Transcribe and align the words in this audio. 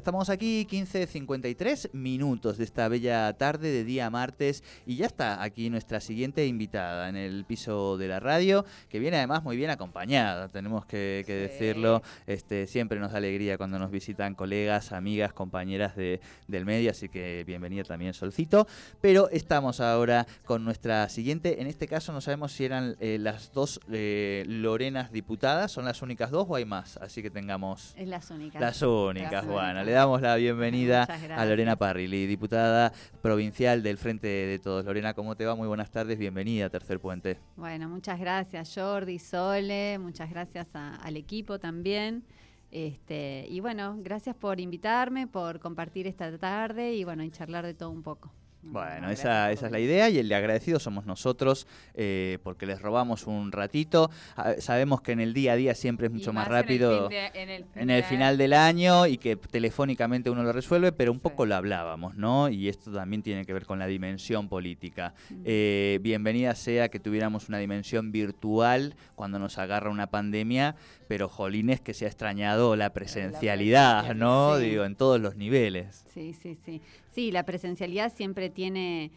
Estamos 0.00 0.30
aquí, 0.30 0.66
15.53 0.66 1.92
minutos 1.92 2.56
de 2.56 2.64
esta 2.64 2.88
bella 2.88 3.34
tarde 3.34 3.70
de 3.70 3.84
día 3.84 4.08
martes. 4.08 4.64
Y 4.86 4.96
ya 4.96 5.04
está 5.04 5.42
aquí 5.42 5.68
nuestra 5.68 6.00
siguiente 6.00 6.46
invitada 6.46 7.10
en 7.10 7.16
el 7.16 7.44
piso 7.44 7.98
de 7.98 8.08
la 8.08 8.18
radio, 8.18 8.64
que 8.88 8.98
viene 8.98 9.18
además 9.18 9.42
muy 9.42 9.58
bien 9.58 9.68
acompañada, 9.68 10.48
tenemos 10.48 10.86
que, 10.86 11.22
que 11.26 11.34
decirlo, 11.34 12.02
este, 12.26 12.66
siempre 12.66 12.98
nos 12.98 13.12
da 13.12 13.18
alegría 13.18 13.58
cuando 13.58 13.78
nos 13.78 13.90
visitan 13.90 14.34
colegas, 14.34 14.92
amigas, 14.92 15.34
compañeras 15.34 15.94
de, 15.96 16.22
del 16.48 16.64
medio, 16.64 16.90
así 16.92 17.10
que 17.10 17.44
bienvenida 17.46 17.84
también 17.84 18.14
Solcito, 18.14 18.66
pero 19.02 19.28
estamos 19.28 19.80
ahora 19.80 20.26
con 20.46 20.64
nuestra 20.64 21.10
siguiente, 21.10 21.60
en 21.60 21.66
este 21.66 21.86
caso 21.86 22.12
no 22.14 22.22
sabemos 22.22 22.52
si 22.52 22.64
eran 22.64 22.96
eh, 23.00 23.18
las 23.20 23.52
dos 23.52 23.80
eh, 23.92 24.44
Lorenas 24.46 25.12
diputadas, 25.12 25.70
son 25.70 25.84
las 25.84 26.00
únicas 26.00 26.30
dos 26.30 26.46
o 26.48 26.56
hay 26.56 26.64
más, 26.64 26.96
así 26.96 27.20
que 27.20 27.28
tengamos... 27.28 27.92
Es 27.98 28.08
las 28.08 28.30
únicas. 28.30 28.62
Las 28.62 28.80
únicas, 28.80 29.32
Las 29.32 29.46
bueno, 29.46 29.80
únicas. 29.80 29.89
Le 29.90 29.96
damos 29.96 30.22
la 30.22 30.36
bienvenida 30.36 31.02
a. 31.36 31.44
Lorena 31.44 31.74
Parrilli, 31.74 32.24
diputada 32.26 32.92
provincial 33.22 33.82
del 33.82 33.98
Frente 33.98 34.28
de 34.28 34.60
Todos. 34.60 34.84
Lorena, 34.84 35.14
¿cómo 35.14 35.34
te 35.34 35.44
va? 35.44 35.56
Muy 35.56 35.66
buenas 35.66 35.90
tardes, 35.90 36.16
bienvenida 36.16 36.66
a 36.66 36.70
Tercer 36.70 37.00
Puente. 37.00 37.38
Bueno, 37.56 37.88
muchas 37.88 38.20
gracias 38.20 38.72
Jordi, 38.72 39.18
Sole, 39.18 39.98
muchas 39.98 40.30
gracias 40.30 40.68
a- 40.74 40.94
al 40.94 41.16
equipo 41.16 41.58
también. 41.58 42.22
Este, 42.70 43.46
y 43.48 43.58
bueno, 43.58 43.96
gracias 43.98 44.36
por 44.36 44.60
invitarme, 44.60 45.26
por 45.26 45.58
compartir 45.58 46.06
esta 46.06 46.38
tarde 46.38 46.94
y 46.94 47.02
bueno, 47.02 47.24
y 47.24 47.30
charlar 47.32 47.66
de 47.66 47.74
todo 47.74 47.90
un 47.90 48.04
poco. 48.04 48.32
Bueno, 48.62 49.10
esa, 49.10 49.50
esa 49.52 49.66
es 49.66 49.72
la 49.72 49.80
idea 49.80 50.10
y 50.10 50.18
el 50.18 50.28
de 50.28 50.34
agradecido 50.34 50.78
somos 50.78 51.06
nosotros 51.06 51.66
eh, 51.94 52.38
porque 52.42 52.66
les 52.66 52.80
robamos 52.82 53.26
un 53.26 53.52
ratito. 53.52 54.10
Ah, 54.36 54.52
sabemos 54.58 55.00
que 55.00 55.12
en 55.12 55.20
el 55.20 55.32
día 55.32 55.52
a 55.52 55.56
día 55.56 55.74
siempre 55.74 56.08
es 56.08 56.12
mucho 56.12 56.32
más, 56.34 56.46
en 56.46 56.52
el 56.52 56.58
rápido. 56.62 57.08
de- 57.08 57.26
en 57.34 57.48
el, 57.90 57.98
en 57.98 58.04
final 58.04 58.36
del 58.36 58.52
año 58.52 59.06
y 59.06 59.16
que 59.16 59.36
telefónicamente 59.36 60.28
uno 60.30 60.42
lo 60.42 60.52
resuelve, 60.52 60.92
pero 60.92 61.10
un 61.10 61.18
Sí. 61.18 61.22
poco 61.22 61.46
lo 61.46 61.54
hablábamos, 61.56 62.16
¿no? 62.16 62.48
Y 62.50 62.68
esto 62.68 62.92
también 62.92 63.22
tiene 63.22 63.44
que 63.46 63.52
ver 63.54 63.64
con 63.64 63.78
la 63.78 63.86
dimensión 63.86 64.48
política. 64.48 65.14
Eh, 65.44 65.98
bienvenida 66.02 66.54
sea 66.54 66.88
que 66.90 67.00
tuviéramos 67.00 67.48
una 67.48 67.58
dimensión 67.58 68.12
virtual 68.12 68.94
cuando 69.14 69.38
nos 69.38 69.56
agarra 69.58 69.90
una 69.90 70.08
pandemia, 70.08 70.76
pero 71.08 71.28
jolines 71.28 71.80
que 71.80 71.94
se 71.94 72.04
ha 72.04 72.08
extrañado 72.08 72.76
la 72.76 72.92
presencialidad, 72.92 74.14
¿no? 74.14 74.58
Sí. 74.58 74.64
Digo, 74.70 74.84
en 74.84 74.96
todos 74.96 75.20
los 75.20 75.36
niveles. 75.36 76.04
Sí, 76.12 76.34
sí, 76.34 76.56
sí. 76.64 76.80
Sí, 77.12 77.30
la 77.32 77.44
presencialidad 77.44 78.12
siempre 78.14 78.50
tiene, 78.50 79.10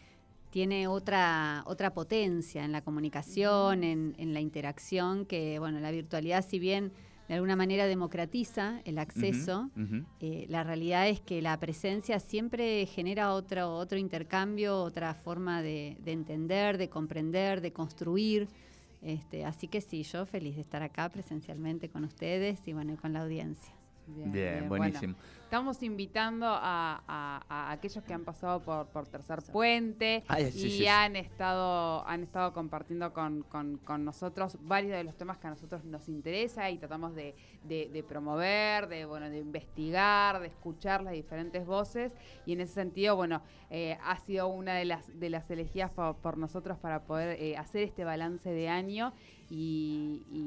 tiene 0.50 0.88
otra, 0.88 1.62
otra 1.66 1.94
potencia 1.94 2.64
en 2.64 2.72
la 2.72 2.82
comunicación, 2.82 3.84
en, 3.84 4.14
en 4.18 4.34
la 4.34 4.40
interacción, 4.40 5.26
que 5.26 5.58
bueno, 5.58 5.80
la 5.80 5.90
virtualidad 5.90 6.44
si 6.44 6.58
bien 6.58 6.92
de 7.28 7.34
alguna 7.34 7.56
manera 7.56 7.86
democratiza 7.86 8.82
el 8.84 8.98
acceso, 8.98 9.70
eh, 10.20 10.44
la 10.50 10.62
realidad 10.62 11.08
es 11.08 11.20
que 11.20 11.40
la 11.40 11.58
presencia 11.58 12.20
siempre 12.20 12.84
genera 12.84 13.32
otro, 13.32 13.74
otro 13.76 13.96
intercambio, 13.96 14.76
otra 14.82 15.14
forma 15.14 15.62
de, 15.62 15.96
de 16.00 16.12
entender, 16.12 16.76
de 16.76 16.90
comprender, 16.90 17.62
de 17.62 17.72
construir. 17.72 18.48
Este, 19.00 19.46
así 19.46 19.68
que 19.68 19.80
sí, 19.80 20.02
yo 20.02 20.26
feliz 20.26 20.56
de 20.56 20.60
estar 20.60 20.82
acá 20.82 21.08
presencialmente 21.08 21.88
con 21.88 22.04
ustedes 22.04 22.60
y 22.66 22.74
bueno, 22.74 22.92
y 22.92 22.96
con 22.96 23.14
la 23.14 23.22
audiencia. 23.22 23.72
Bien, 24.06 24.68
buenísimo. 24.68 25.14
estamos 25.44 25.82
invitando 25.82 26.46
a, 26.46 27.02
a- 27.06 27.42
a 27.48 27.70
aquellos 27.70 28.02
que 28.04 28.12
han 28.12 28.24
pasado 28.24 28.60
por, 28.60 28.86
por 28.88 29.06
Tercer 29.06 29.40
Puente 29.52 30.24
Ay, 30.28 30.50
sí, 30.50 30.58
y 30.58 30.62
sí, 30.62 30.70
sí. 30.78 30.86
han 30.88 31.14
estado 31.16 32.06
han 32.06 32.22
estado 32.22 32.52
compartiendo 32.52 33.12
con, 33.12 33.42
con- 33.44 33.78
con 33.78 34.04
nosotros 34.04 34.58
varios 34.62 34.92
de 34.92 35.04
los 35.04 35.16
temas 35.16 35.38
que 35.38 35.46
a 35.46 35.50
nosotros 35.50 35.84
nos 35.84 36.08
interesa 36.08 36.68
y 36.70 36.78
tratamos 36.78 37.14
de, 37.14 37.34
de- 37.62 37.88
de 37.92 38.02
promover, 38.02 38.88
de 38.88 39.04
bueno, 39.06 39.30
de 39.30 39.38
investigar, 39.38 40.40
de 40.40 40.48
escuchar 40.48 41.02
las 41.02 41.12
diferentes 41.14 41.64
voces 41.66 42.12
y 42.46 42.52
en 42.54 42.60
ese 42.60 42.74
sentido, 42.74 43.16
bueno, 43.16 43.40
eh, 43.70 43.96
ha 44.04 44.18
sido 44.18 44.48
una 44.48 44.74
de 44.74 44.84
las 44.84 45.18
de 45.18 45.30
las 45.30 45.48
elegidas 45.50 45.90
por, 45.92 46.16
por 46.16 46.36
nosotros 46.36 46.78
para 46.78 47.04
poder 47.04 47.40
eh, 47.40 47.56
hacer 47.56 47.82
este 47.84 48.04
balance 48.04 48.50
de 48.50 48.68
año 48.68 49.12
y, 49.50 50.22
y, 50.32 50.43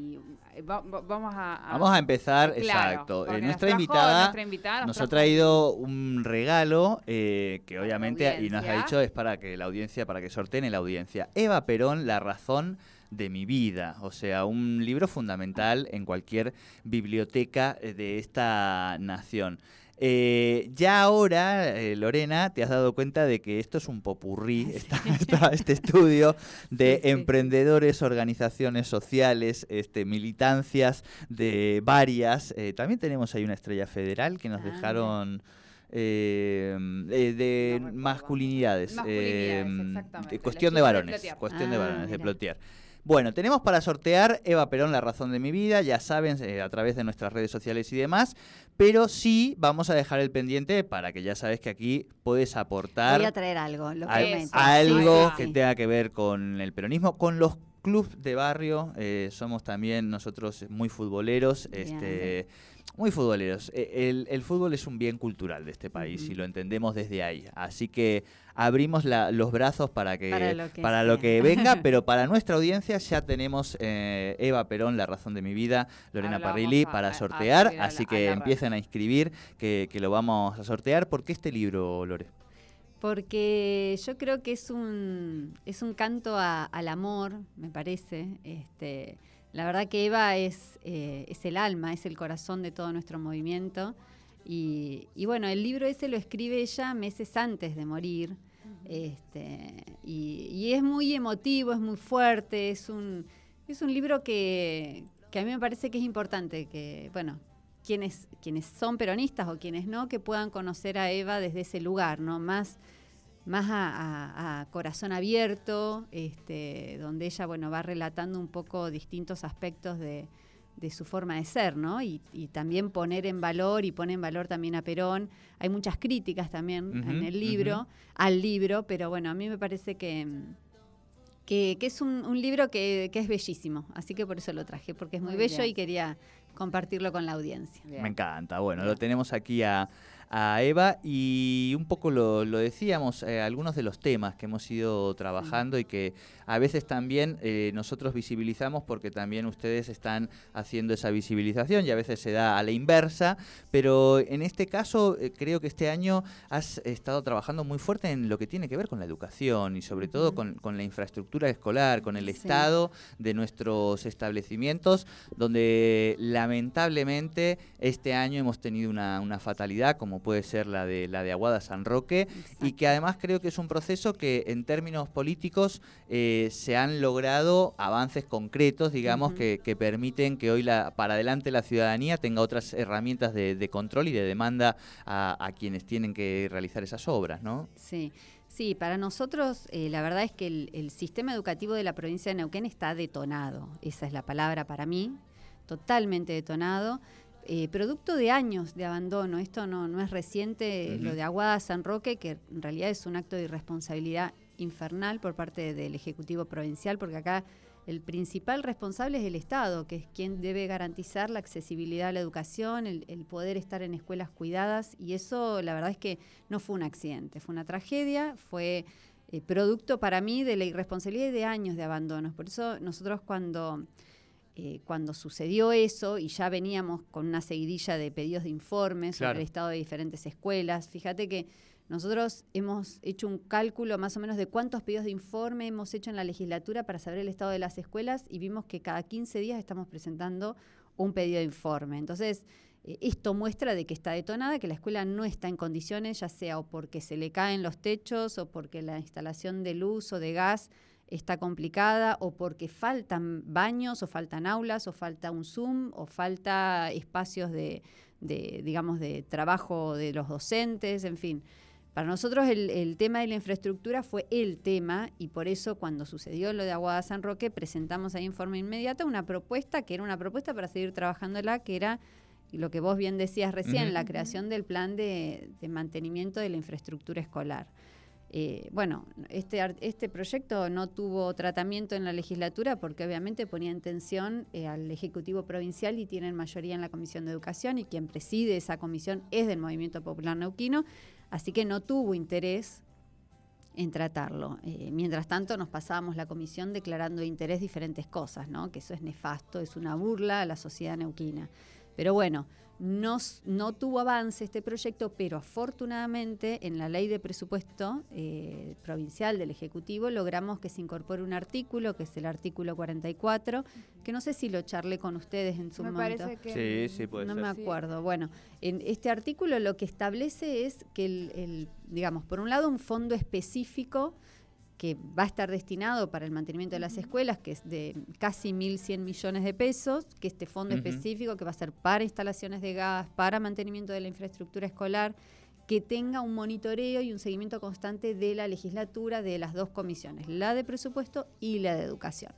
va- 0.69 0.81
va- 0.81 1.01
vamos 1.01 1.33
a, 1.35 1.59
Vamos 1.71 1.89
a 1.91 1.97
empezar, 1.99 2.53
Claro, 2.53 2.89
exacto. 2.91 3.27
Eh, 3.27 3.41
nuestra, 3.41 3.67
trajo- 3.69 3.71
invitada 3.81 4.19
nuestra 4.23 4.41
invitada 4.41 4.79
nos 4.81 4.87
nos 4.87 5.01
ha 5.01 5.07
traído 5.07 5.73
un 5.73 6.23
regalo 6.23 7.01
eh, 7.07 7.61
que 7.65 7.79
obviamente, 7.79 8.39
y 8.41 8.49
nos 8.49 8.65
ha 8.65 8.73
dicho, 8.73 8.99
es 8.99 9.11
para 9.11 9.37
que 9.37 9.55
la 9.57 9.65
audiencia, 9.65 10.05
para 10.05 10.21
que 10.21 10.29
sorteen 10.29 10.63
en 10.65 10.71
la 10.71 10.77
audiencia. 10.79 11.29
Eva 11.35 11.65
Perón, 11.65 12.05
La 12.07 12.19
razón 12.19 12.77
de 13.09 13.29
mi 13.29 13.45
vida. 13.45 13.95
O 14.01 14.11
sea, 14.11 14.43
un 14.43 14.83
libro 14.83 15.07
fundamental 15.07 15.87
en 15.91 16.03
cualquier 16.03 16.53
biblioteca 16.83 17.77
eh, 17.81 17.93
de 17.93 18.17
esta 18.17 18.97
nación. 18.99 19.59
Eh, 19.99 20.69
ya 20.75 21.01
ahora, 21.01 21.75
eh, 21.75 21.95
Lorena, 21.95 22.53
te 22.53 22.61
has 22.61 22.69
dado 22.69 22.93
cuenta 22.93 23.25
de 23.25 23.41
que 23.41 23.57
esto 23.59 23.79
es 23.79 23.87
un 23.87 24.01
popurrí, 24.01 24.67
esta- 24.73 25.01
esta- 25.19 25.47
este 25.47 25.73
estudio 25.73 26.35
de 26.69 26.95
Sí, 26.97 27.01
sí. 27.03 27.09
emprendedores, 27.09 28.01
organizaciones 28.03 28.87
sociales, 28.87 29.65
este, 29.69 30.05
militancias 30.05 31.03
de 31.29 31.81
varias. 31.83 32.53
eh, 32.57 32.73
también 32.73 32.99
tenemos 32.99 33.33
ahí 33.33 33.43
una 33.43 33.53
estrella 33.55 33.87
federal 33.87 34.37
que 34.37 34.49
nos 34.49 34.61
Ah, 34.61 34.65
dejaron 34.65 35.41
eh, 35.89 36.77
eh, 37.09 37.33
de 37.33 37.79
No 37.81 37.93
masculinidades. 37.93 38.95
Eh, 39.05 39.63
de 40.29 40.39
cuestión 40.39 40.73
de 40.73 40.79
de 40.79 40.81
varones. 40.81 41.15
Plotier. 41.15 41.35
cuestión 41.37 41.69
de 41.71 41.75
Ah, 41.77 41.79
varones, 41.79 42.09
de. 42.11 42.19
Plotier. 42.19 42.57
Bueno, 43.05 43.33
tenemos 43.33 43.61
para 43.61 43.79
sortear 43.79 44.41
Eva 44.43 44.69
Perón, 44.69 44.91
La 44.91 44.99
razón 44.99 45.31
de 45.31 45.39
mi 45.39 45.49
vida, 45.53 45.81
ya 45.81 46.01
saben, 46.01 46.37
a 46.59 46.67
través 46.69 46.97
de 46.97 47.05
nuestras 47.05 47.31
redes 47.31 47.49
sociales 47.49 47.93
y 47.93 47.95
demás, 47.95 48.35
pero 48.77 49.07
sí 49.07 49.55
vamos 49.57 49.89
a 49.89 49.95
dejar 49.95 50.19
el 50.19 50.31
pendiente 50.31 50.83
para 50.83 51.11
que 51.11 51.23
ya 51.23 51.35
sabes 51.35 51.59
que 51.59 51.69
aquí 51.69 52.07
puedes 52.23 52.55
aportar 52.55 53.17
Voy 53.19 53.25
a 53.25 53.31
traer 53.31 53.57
algo, 53.57 53.93
lo 53.93 54.07
al- 54.09 54.25
prometo. 54.29 54.51
algo 54.53 55.27
Sí, 55.29 55.33
que 55.37 55.45
sí. 55.47 55.53
tenga 55.53 55.75
que 55.75 55.87
ver 55.87 56.11
con 56.11 56.61
el 56.61 56.73
peronismo, 56.73 57.17
con 57.17 57.39
los 57.39 57.57
clubes 57.81 58.21
de 58.21 58.35
barrio. 58.35 58.93
eh, 58.97 59.29
somos 59.31 59.63
también 59.63 60.09
nosotros 60.09 60.65
muy 60.69 60.89
futboleros, 60.89 61.69
Bien. 61.71 61.87
este, 61.87 62.47
muy 62.97 63.11
futboleros. 63.11 63.71
Eh, 63.73 64.09
El, 64.09 64.27
el 64.29 64.41
fútbol 64.41 64.73
es 64.73 64.85
un 64.87 64.97
bien 64.97 65.17
cultural 65.17 65.63
de 65.65 65.71
este 65.71 65.89
país 65.89 66.27
y 66.29 66.35
lo 66.35 66.43
entendemos 66.43 66.95
desde 66.95 67.23
ahí. 67.23 67.45
Así 67.55 67.87
que 67.87 68.23
abrimos 68.55 69.05
la- 69.05 69.31
los 69.31 69.51
brazos 69.51 69.89
para 69.91 70.17
que 70.17 70.31
Para 70.31 70.53
lo 70.53 70.73
que 70.73 70.81
para 70.81 71.03
lo 71.03 71.13
sea. 71.13 71.21
que 71.21 71.41
venga, 71.43 71.75
pero 71.83 72.03
para 72.05 72.25
nuestra 72.27 72.55
audiencia 72.55 72.97
ya 72.97 73.21
tenemos 73.25 73.77
eh, 73.79 74.35
Eva 74.39 74.67
Perón, 74.67 74.97
La 74.97 75.05
razón 75.05 75.33
de 75.35 75.41
mi 75.43 75.53
vida, 75.53 75.87
Lorena 76.11 76.39
Parrilli 76.39 76.83
a- 76.83 76.91
para 76.91 77.09
a 77.09 77.13
sortear, 77.13 77.67
a 77.79 77.85
así 77.85 78.05
que 78.07 78.29
empiecen 78.31 78.73
a 78.73 78.77
inscribir, 78.79 79.31
que, 79.57 79.87
que 79.91 79.99
lo 79.99 80.09
vamos 80.09 80.57
a 80.59 80.63
sortear. 80.63 81.07
¿Por 81.07 81.23
qué 81.23 81.33
este 81.33 81.51
libro, 81.51 82.05
Lore? 82.05 82.25
Porque 82.99 83.95
yo 84.03 84.17
creo 84.17 84.41
que 84.41 84.53
es 84.53 84.71
un, 84.71 85.53
es 85.65 85.83
un 85.83 85.93
canto 85.93 86.35
a- 86.37 86.65
al 86.65 86.87
amor, 86.87 87.33
me 87.55 87.69
parece. 87.69 88.27
Este, 88.43 89.17
la 89.57 89.65
verdad 89.65 89.87
que 89.89 90.05
Eva 90.05 90.37
es, 90.37 90.77
eh, 90.83 91.25
es 91.27 91.43
el 91.43 91.57
alma, 91.57 91.91
es 91.91 92.05
el 92.05 92.15
corazón 92.15 92.61
de 92.61 92.69
todo 92.69 92.93
nuestro 92.93 93.17
movimiento. 93.17 93.95
Y, 94.45 95.07
y 95.15 95.25
bueno, 95.25 95.47
el 95.47 95.63
libro 95.63 95.87
ese 95.87 96.07
lo 96.09 96.15
escribe 96.15 96.61
ella 96.61 96.93
meses 96.93 97.35
antes 97.35 97.75
de 97.75 97.83
morir. 97.83 98.37
Este, 98.85 99.83
y, 100.03 100.47
y 100.51 100.73
es 100.73 100.83
muy 100.83 101.11
emotivo, 101.15 101.73
es 101.73 101.79
muy 101.79 101.97
fuerte, 101.97 102.69
es 102.69 102.87
un, 102.87 103.25
es 103.67 103.81
un 103.81 103.91
libro 103.91 104.23
que, 104.23 105.05
que 105.31 105.39
a 105.39 105.43
mí 105.43 105.49
me 105.49 105.59
parece 105.59 105.89
que 105.89 105.97
es 105.97 106.03
importante 106.03 106.67
que, 106.67 107.09
bueno, 107.11 107.39
quienes, 107.83 108.27
quienes 108.43 108.63
son 108.63 108.99
peronistas 108.99 109.47
o 109.47 109.57
quienes 109.57 109.87
no, 109.87 110.07
que 110.07 110.19
puedan 110.19 110.51
conocer 110.51 110.99
a 110.99 111.09
Eva 111.09 111.39
desde 111.39 111.61
ese 111.61 111.81
lugar, 111.81 112.19
¿no? 112.19 112.37
Más, 112.37 112.77
más 113.47 113.65
a, 113.69 114.67
corazón 114.71 115.11
abierto, 115.11 116.05
este, 116.11 116.97
donde 116.99 117.25
ella 117.25 117.45
bueno, 117.45 117.71
va 117.71 117.81
relatando 117.81 118.39
un 118.39 118.47
poco 118.47 118.91
distintos 118.91 119.43
aspectos 119.43 119.97
de, 119.99 120.27
su 120.91 121.05
forma 121.05 121.35
de 121.35 121.45
ser, 121.45 121.75
¿no? 121.75 122.01
Y, 122.01 122.19
también 122.51 122.91
poner 122.91 123.25
en 123.25 123.41
valor 123.41 123.85
y 123.85 123.91
pone 123.91 124.13
en 124.13 124.21
valor 124.21 124.47
también 124.47 124.75
a 124.75 124.81
Perón. 124.81 125.29
Hay 125.59 125.69
muchas 125.69 125.97
críticas 125.97 126.51
también 126.51 127.03
en 127.07 127.23
el 127.23 127.39
libro, 127.39 127.87
al 128.15 128.41
libro, 128.41 128.83
pero 128.83 129.09
bueno, 129.09 129.29
a 129.29 129.33
mí 129.33 129.49
me 129.49 129.57
parece 129.57 129.95
que, 129.95 130.27
que, 131.47 131.77
es 131.79 132.01
un, 132.01 132.39
libro 132.39 132.69
que, 132.69 133.09
es 133.11 133.27
bellísimo, 133.27 133.85
así 133.95 134.13
que 134.13 134.27
por 134.27 134.37
eso 134.37 134.51
lo 134.51 134.65
traje, 134.65 134.93
porque 134.93 135.17
es 135.17 135.23
muy, 135.23 135.37
bello 135.37 135.63
y 135.63 135.73
quería 135.73 136.17
compartirlo 136.53 137.11
con 137.13 137.25
la 137.25 137.33
audiencia. 137.33 137.81
Me 137.85 138.09
encanta, 138.09 138.59
bueno, 138.59 138.83
lo 138.83 138.95
tenemos 138.95 139.31
aquí 139.31 139.63
a 139.63 139.89
a 140.29 140.61
Eva 140.61 140.99
y 141.03 141.73
un 141.77 141.85
poco 141.85 142.11
lo, 142.11 142.45
decíamos, 142.45 143.23
eh, 143.23 143.41
algunos 143.41 143.75
de 143.75 143.83
los 143.83 143.99
temas 143.99 144.35
que 144.35 144.45
hemos 144.45 144.69
ido 144.69 145.13
trabajando 145.15 145.79
y 145.79 145.85
que 145.85 146.13
a 146.45 146.59
veces 146.59 146.85
también 146.85 147.37
eh, 147.41 147.71
nosotros 147.73 148.13
visibilizamos 148.13 148.83
porque 148.83 149.11
también 149.11 149.45
ustedes 149.45 149.89
están 149.89 150.29
haciendo 150.53 150.93
esa 150.93 151.11
visibilización 151.11 151.85
y 151.85 151.91
a 151.91 151.95
veces 151.95 152.19
se 152.19 152.31
da 152.31 152.57
a 152.57 152.63
la 152.63 152.71
inversa, 152.71 153.37
pero 153.71 154.19
en 154.19 154.41
este 154.41 154.67
caso 154.67 155.17
eh, 155.19 155.31
creo 155.35 155.61
que 155.61 155.67
este 155.67 155.89
año 155.89 156.23
has 156.49 156.79
estado 156.79 157.21
trabajando 157.23 157.63
muy 157.63 157.79
fuerte 157.79 158.11
en 158.11 158.27
lo 158.27 158.37
que 158.37 158.47
tiene 158.47 158.67
que 158.67 158.77
ver 158.77 158.89
con 158.89 158.99
la 158.99 159.05
educación 159.05 159.77
y 159.77 159.81
sobre 159.81 160.07
todo 160.07 160.35
con, 160.35 160.57
la 160.63 160.83
infraestructura 160.83 161.49
escolar, 161.49 162.01
con 162.01 162.17
el 162.17 162.27
estado 162.27 162.91
de 163.17 163.33
nuestros 163.33 164.05
establecimientos, 164.05 165.07
donde 165.35 166.15
lamentablemente 166.19 167.57
este 167.79 168.13
año 168.13 168.39
hemos 168.39 168.59
tenido 168.59 168.89
una, 168.89 169.21
una 169.21 169.39
fatalidad 169.39 169.97
como 169.97 170.16
puede 170.19 170.43
ser 170.43 170.67
la 170.67 170.85
de 170.85 171.07
la 171.07 171.23
de 171.23 171.31
Aguada 171.31 171.61
San 171.61 171.85
Roque, 171.85 172.27
y 172.61 172.73
que 172.73 172.87
además 172.87 173.17
creo 173.19 173.41
que 173.41 173.47
es 173.47 173.57
un 173.57 173.67
proceso 173.67 174.13
que 174.13 174.45
en 174.47 174.63
términos 174.63 175.09
políticos 175.09 175.81
eh, 176.09 176.49
se 176.51 176.77
han 176.77 177.01
logrado 177.01 177.75
avances 177.77 178.25
concretos, 178.25 178.91
digamos, 178.91 179.33
que, 179.33 179.75
permiten 179.77 180.37
que 180.37 180.51
hoy 180.51 180.63
la, 180.63 180.93
para 180.95 181.13
adelante 181.13 181.51
la 181.51 181.61
ciudadanía 181.61 182.17
tenga 182.17 182.41
otras 182.41 182.73
herramientas 182.73 183.33
de, 183.33 183.69
control 183.69 184.07
y 184.07 184.11
de 184.11 184.23
demanda 184.23 184.77
a, 185.05 185.51
quienes 185.57 185.85
tienen 185.85 186.13
que 186.13 186.47
realizar 186.49 186.83
esas 186.83 187.07
obras, 187.07 187.41
¿no? 187.41 187.69
Sí. 187.75 188.11
Sí, 188.47 188.73
para 188.73 188.97
nosotros 188.97 189.67
eh, 189.71 189.87
la 189.89 190.01
verdad 190.01 190.23
es 190.23 190.31
que 190.31 190.47
el, 190.47 190.89
sistema 190.89 191.33
educativo 191.33 191.73
de 191.73 191.83
la 191.83 191.93
provincia 191.93 192.31
de 192.31 192.35
Neuquén 192.37 192.65
está 192.65 192.95
detonado, 192.95 193.69
esa 193.83 194.07
es 194.07 194.13
la 194.13 194.23
palabra 194.23 194.65
para 194.65 194.87
mí, 194.87 195.15
totalmente 195.67 196.33
detonado. 196.33 196.99
Eh, 197.49 197.69
producto 197.69 198.17
de 198.17 198.29
años 198.29 198.75
de 198.75 198.83
abandono. 198.83 199.37
Esto 199.37 199.67
no, 199.67 199.87
no 199.87 200.01
es 200.01 200.11
reciente, 200.11 200.97
lo 200.99 201.15
de 201.15 201.21
Aguada 201.21 201.61
San 201.61 201.85
Roque, 201.85 202.17
que 202.17 202.37
en 202.51 202.61
realidad 202.61 202.89
es 202.89 203.05
un 203.05 203.15
acto 203.15 203.37
de 203.37 203.43
irresponsabilidad 203.43 204.33
infernal 204.57 205.21
por 205.21 205.33
parte 205.33 205.73
del 205.73 205.95
Ejecutivo 205.95 206.43
Provincial, 206.43 206.97
porque 206.97 207.15
acá 207.15 207.45
el 207.85 208.01
principal 208.01 208.63
responsable 208.63 209.19
es 209.19 209.23
el 209.23 209.35
Estado, 209.35 209.87
que 209.87 209.95
es 209.95 210.07
quien 210.13 210.41
debe 210.41 210.67
garantizar 210.67 211.29
la 211.29 211.39
accesibilidad 211.39 212.09
a 212.09 212.11
la 212.11 212.19
educación, 212.19 212.85
el, 212.85 213.25
poder 213.29 213.55
estar 213.55 213.81
en 213.81 213.93
escuelas 213.93 214.29
cuidadas, 214.29 214.97
y 214.99 215.13
eso 215.13 215.61
la 215.61 215.73
verdad 215.73 215.91
es 215.91 215.97
que 215.97 216.19
no 216.49 216.59
fue 216.59 216.75
un 216.75 216.83
accidente, 216.83 217.39
fue 217.39 217.53
una 217.53 217.63
tragedia, 217.63 218.35
fue 218.35 218.83
eh, 219.31 219.39
producto 219.39 220.01
para 220.01 220.19
mí 220.19 220.43
de 220.43 220.57
la 220.57 220.65
irresponsabilidad 220.65 221.31
de 221.31 221.45
años 221.45 221.77
de 221.77 221.83
abandonos. 221.83 222.33
Por 222.33 222.47
eso 222.47 222.77
nosotros 222.81 223.21
cuando 223.21 223.85
eh, 224.59 224.81
cuando 224.85 225.13
sucedió 225.13 225.71
eso 225.71 226.17
y 226.17 226.29
ya 226.29 226.49
veníamos 226.49 227.03
con 227.11 227.27
una 227.27 227.41
seguidilla 227.41 227.95
de 227.95 228.09
pedidos 228.09 228.43
de 228.43 228.49
informes 228.49 229.17
sobre 229.17 229.33
el 229.37 229.43
estado 229.43 229.67
de 229.67 229.75
diferentes 229.75 230.25
escuelas, 230.25 230.89
fíjate 230.89 231.29
que 231.29 231.47
nosotros 231.89 232.43
hemos 232.55 232.97
hecho 233.03 233.27
un 233.27 233.37
cálculo 233.37 233.99
más 233.99 234.17
o 234.17 234.19
menos 234.19 234.35
de 234.35 234.47
cuántos 234.47 234.81
pedidos 234.81 235.05
de 235.05 235.11
informe 235.11 235.67
hemos 235.67 235.93
hecho 235.93 236.09
en 236.09 236.15
la 236.15 236.23
legislatura 236.23 236.87
para 236.87 236.97
saber 236.97 237.19
el 237.19 237.27
estado 237.27 237.51
de 237.51 237.59
las 237.59 237.77
escuelas 237.77 238.25
y 238.29 238.39
vimos 238.39 238.65
que 238.65 238.81
cada 238.81 239.03
15 239.03 239.37
días 239.41 239.59
estamos 239.59 239.87
presentando 239.87 240.55
un 240.95 241.13
pedido 241.13 241.37
de 241.37 241.43
informe. 241.43 241.99
Entonces, 241.99 242.43
eh, 242.83 242.97
esto 242.99 243.35
muestra 243.35 243.75
de 243.75 243.85
que 243.85 243.93
está 243.93 244.13
detonada, 244.13 244.57
que 244.57 244.67
la 244.67 244.73
escuela 244.73 245.05
no 245.05 245.23
está 245.23 245.49
en 245.49 245.55
condiciones, 245.55 246.21
ya 246.21 246.29
sea 246.29 246.57
o 246.57 246.63
porque 246.63 246.99
se 246.99 247.15
le 247.15 247.31
caen 247.31 247.61
los 247.61 247.77
techos 247.77 248.39
o 248.39 248.49
porque 248.49 248.81
la 248.81 248.97
instalación 248.97 249.61
de 249.61 249.75
luz 249.75 250.11
o 250.13 250.19
de 250.19 250.33
gas 250.33 250.71
está 251.07 251.37
complicada 251.37 252.17
o 252.19 252.31
porque 252.31 252.67
faltan 252.67 253.43
baños 253.45 254.03
o 254.03 254.07
faltan 254.07 254.45
aulas 254.45 254.87
o 254.87 254.91
falta 254.91 255.31
un 255.31 255.45
Zoom 255.45 255.91
o 255.93 256.05
falta 256.05 256.91
espacios 256.91 257.51
de, 257.51 257.81
digamos, 258.19 258.99
de 258.99 259.23
trabajo 259.23 259.95
de 259.95 260.13
los 260.13 260.27
docentes, 260.27 261.03
en 261.03 261.17
fin. 261.17 261.43
Para 261.93 262.07
nosotros 262.07 262.47
el, 262.47 262.95
tema 262.97 263.21
de 263.21 263.27
la 263.27 263.35
infraestructura 263.35 264.03
fue 264.03 264.27
el 264.29 264.59
tema 264.59 265.09
y 265.17 265.29
por 265.29 265.47
eso 265.47 265.75
cuando 265.75 266.05
sucedió 266.05 266.53
lo 266.53 266.63
de 266.63 266.71
Aguada 266.71 267.01
San 267.01 267.23
Roque 267.23 267.49
presentamos 267.49 268.13
ahí 268.13 268.25
en 268.25 268.33
forma 268.33 268.57
inmediata 268.59 269.03
una 269.03 269.25
propuesta 269.25 269.81
que 269.81 269.95
era 269.95 270.03
una 270.03 270.17
propuesta 270.17 270.53
para 270.53 270.67
seguir 270.67 270.93
trabajándola, 270.93 271.59
que 271.59 271.75
era 271.75 271.99
lo 272.51 272.69
que 272.69 272.81
vos 272.81 272.97
bien 272.97 273.17
decías 273.17 273.53
recién, 273.53 273.93
la 273.93 274.05
creación 274.05 274.47
del 274.47 274.63
plan 274.63 274.95
de 274.95 275.49
mantenimiento 275.67 276.39
de 276.39 276.49
la 276.49 276.57
infraestructura 276.57 277.19
escolar. 277.19 277.67
Eh, 278.29 278.67
bueno, 278.71 279.05
este, 279.29 279.61
este 279.79 280.09
proyecto 280.09 280.69
no 280.69 280.87
tuvo 280.87 281.33
tratamiento 281.33 281.95
en 281.95 282.03
la 282.03 282.11
legislatura 282.11 282.77
porque 282.77 283.05
obviamente 283.05 283.47
ponía 283.47 283.71
en 283.71 283.79
tensión 283.79 284.47
eh, 284.51 284.67
al 284.67 284.91
Ejecutivo 284.91 285.43
Provincial 285.43 285.97
y 285.97 286.05
tienen 286.05 286.35
mayoría 286.35 286.75
en 286.75 286.81
la 286.81 286.89
Comisión 286.89 287.25
de 287.25 287.31
Educación 287.31 287.77
y 287.77 287.85
quien 287.85 288.07
preside 288.07 288.57
esa 288.57 288.77
comisión 288.77 289.23
es 289.31 289.47
del 289.47 289.59
Movimiento 289.59 290.01
Popular 290.01 290.35
Neuquino, 290.35 290.83
así 291.29 291.53
que 291.53 291.63
no 291.63 291.79
tuvo 291.79 292.13
interés 292.13 292.81
en 293.77 293.91
tratarlo. 293.91 294.57
Eh, 294.63 294.89
mientras 294.91 295.27
tanto, 295.27 295.55
nos 295.55 295.69
pasábamos 295.69 296.17
la 296.17 296.25
comisión 296.25 296.73
declarando 296.73 297.21
de 297.21 297.27
interés 297.27 297.61
diferentes 297.61 298.07
cosas, 298.07 298.49
¿no? 298.49 298.71
que 298.71 298.79
eso 298.79 298.93
es 298.93 299.01
nefasto, 299.01 299.61
es 299.61 299.77
una 299.77 299.95
burla 299.95 300.41
a 300.41 300.45
la 300.45 300.57
sociedad 300.57 300.97
neuquina. 300.97 301.49
Pero 301.95 302.13
bueno, 302.13 302.45
no, 302.79 303.17
no 303.45 303.73
tuvo 303.73 303.99
avance 303.99 304.43
este 304.43 304.61
proyecto, 304.61 305.09
pero 305.09 305.37
afortunadamente 305.37 306.65
en 306.67 306.77
la 306.77 306.89
ley 306.89 307.07
de 307.07 307.19
presupuesto 307.19 308.03
eh, 308.11 308.75
provincial 308.83 309.39
del 309.39 309.49
Ejecutivo 309.49 310.09
logramos 310.09 310.59
que 310.59 310.69
se 310.69 310.81
incorpore 310.81 311.23
un 311.23 311.33
artículo, 311.33 311.95
que 311.95 312.03
es 312.03 312.15
el 312.17 312.25
artículo 312.25 312.75
44, 312.75 313.65
que 314.03 314.11
no 314.11 314.21
sé 314.21 314.33
si 314.33 314.49
lo 314.49 314.61
charlé 314.61 314.99
con 314.99 315.15
ustedes 315.15 315.57
en 315.59 315.71
su 315.71 315.83
me 315.83 315.91
momento. 315.91 316.25
Parece 316.25 316.41
que 316.41 316.87
sí, 316.87 316.95
sí, 316.95 317.07
puede 317.07 317.25
no 317.25 317.35
me 317.35 317.47
acuerdo. 317.47 318.01
Bueno, 318.01 318.29
en 318.61 318.81
este 318.85 319.09
artículo 319.09 319.59
lo 319.59 319.75
que 319.75 319.85
establece 319.85 320.65
es 320.65 320.85
que, 320.93 321.05
el, 321.05 321.67
digamos, 321.87 322.23
por 322.23 322.39
un 322.39 322.49
lado 322.49 322.69
un 322.69 322.79
fondo 322.79 323.15
específico 323.15 324.13
que 324.77 324.95
va 325.17 325.23
a 325.23 325.25
estar 325.25 325.49
destinado 325.49 326.11
para 326.11 326.25
el 326.25 326.31
mantenimiento 326.31 326.75
de 326.75 326.79
las 326.79 326.97
escuelas, 326.97 327.39
que 327.39 327.51
es 327.51 327.67
de 327.67 327.95
casi 328.19 328.53
1.100 328.53 328.99
millones 328.99 329.43
de 329.43 329.53
pesos, 329.53 330.05
que 330.19 330.27
este 330.27 330.45
fondo 330.45 330.75
específico 330.75 331.35
que 331.35 331.45
va 331.45 331.51
a 331.51 331.55
ser 331.55 331.71
para 331.71 332.03
instalaciones 332.03 332.61
de 332.61 332.73
gas, 332.73 333.07
para 333.15 333.39
mantenimiento 333.39 333.91
de 333.91 334.01
la 334.01 334.07
infraestructura 334.07 334.67
escolar, 334.67 335.15
que 335.67 335.81
tenga 335.81 336.21
un 336.21 336.33
monitoreo 336.33 337.01
y 337.01 337.11
un 337.11 337.19
seguimiento 337.19 337.59
constante 337.59 338.13
de 338.13 338.35
la 338.35 338.47
legislatura 338.47 339.21
de 339.21 339.37
las 339.37 339.53
dos 339.53 339.69
comisiones, 339.69 340.27
la 340.27 340.53
de 340.53 340.63
presupuesto 340.63 341.27
y 341.39 341.59
la 341.59 341.75
de 341.75 341.83
educación. 341.83 342.31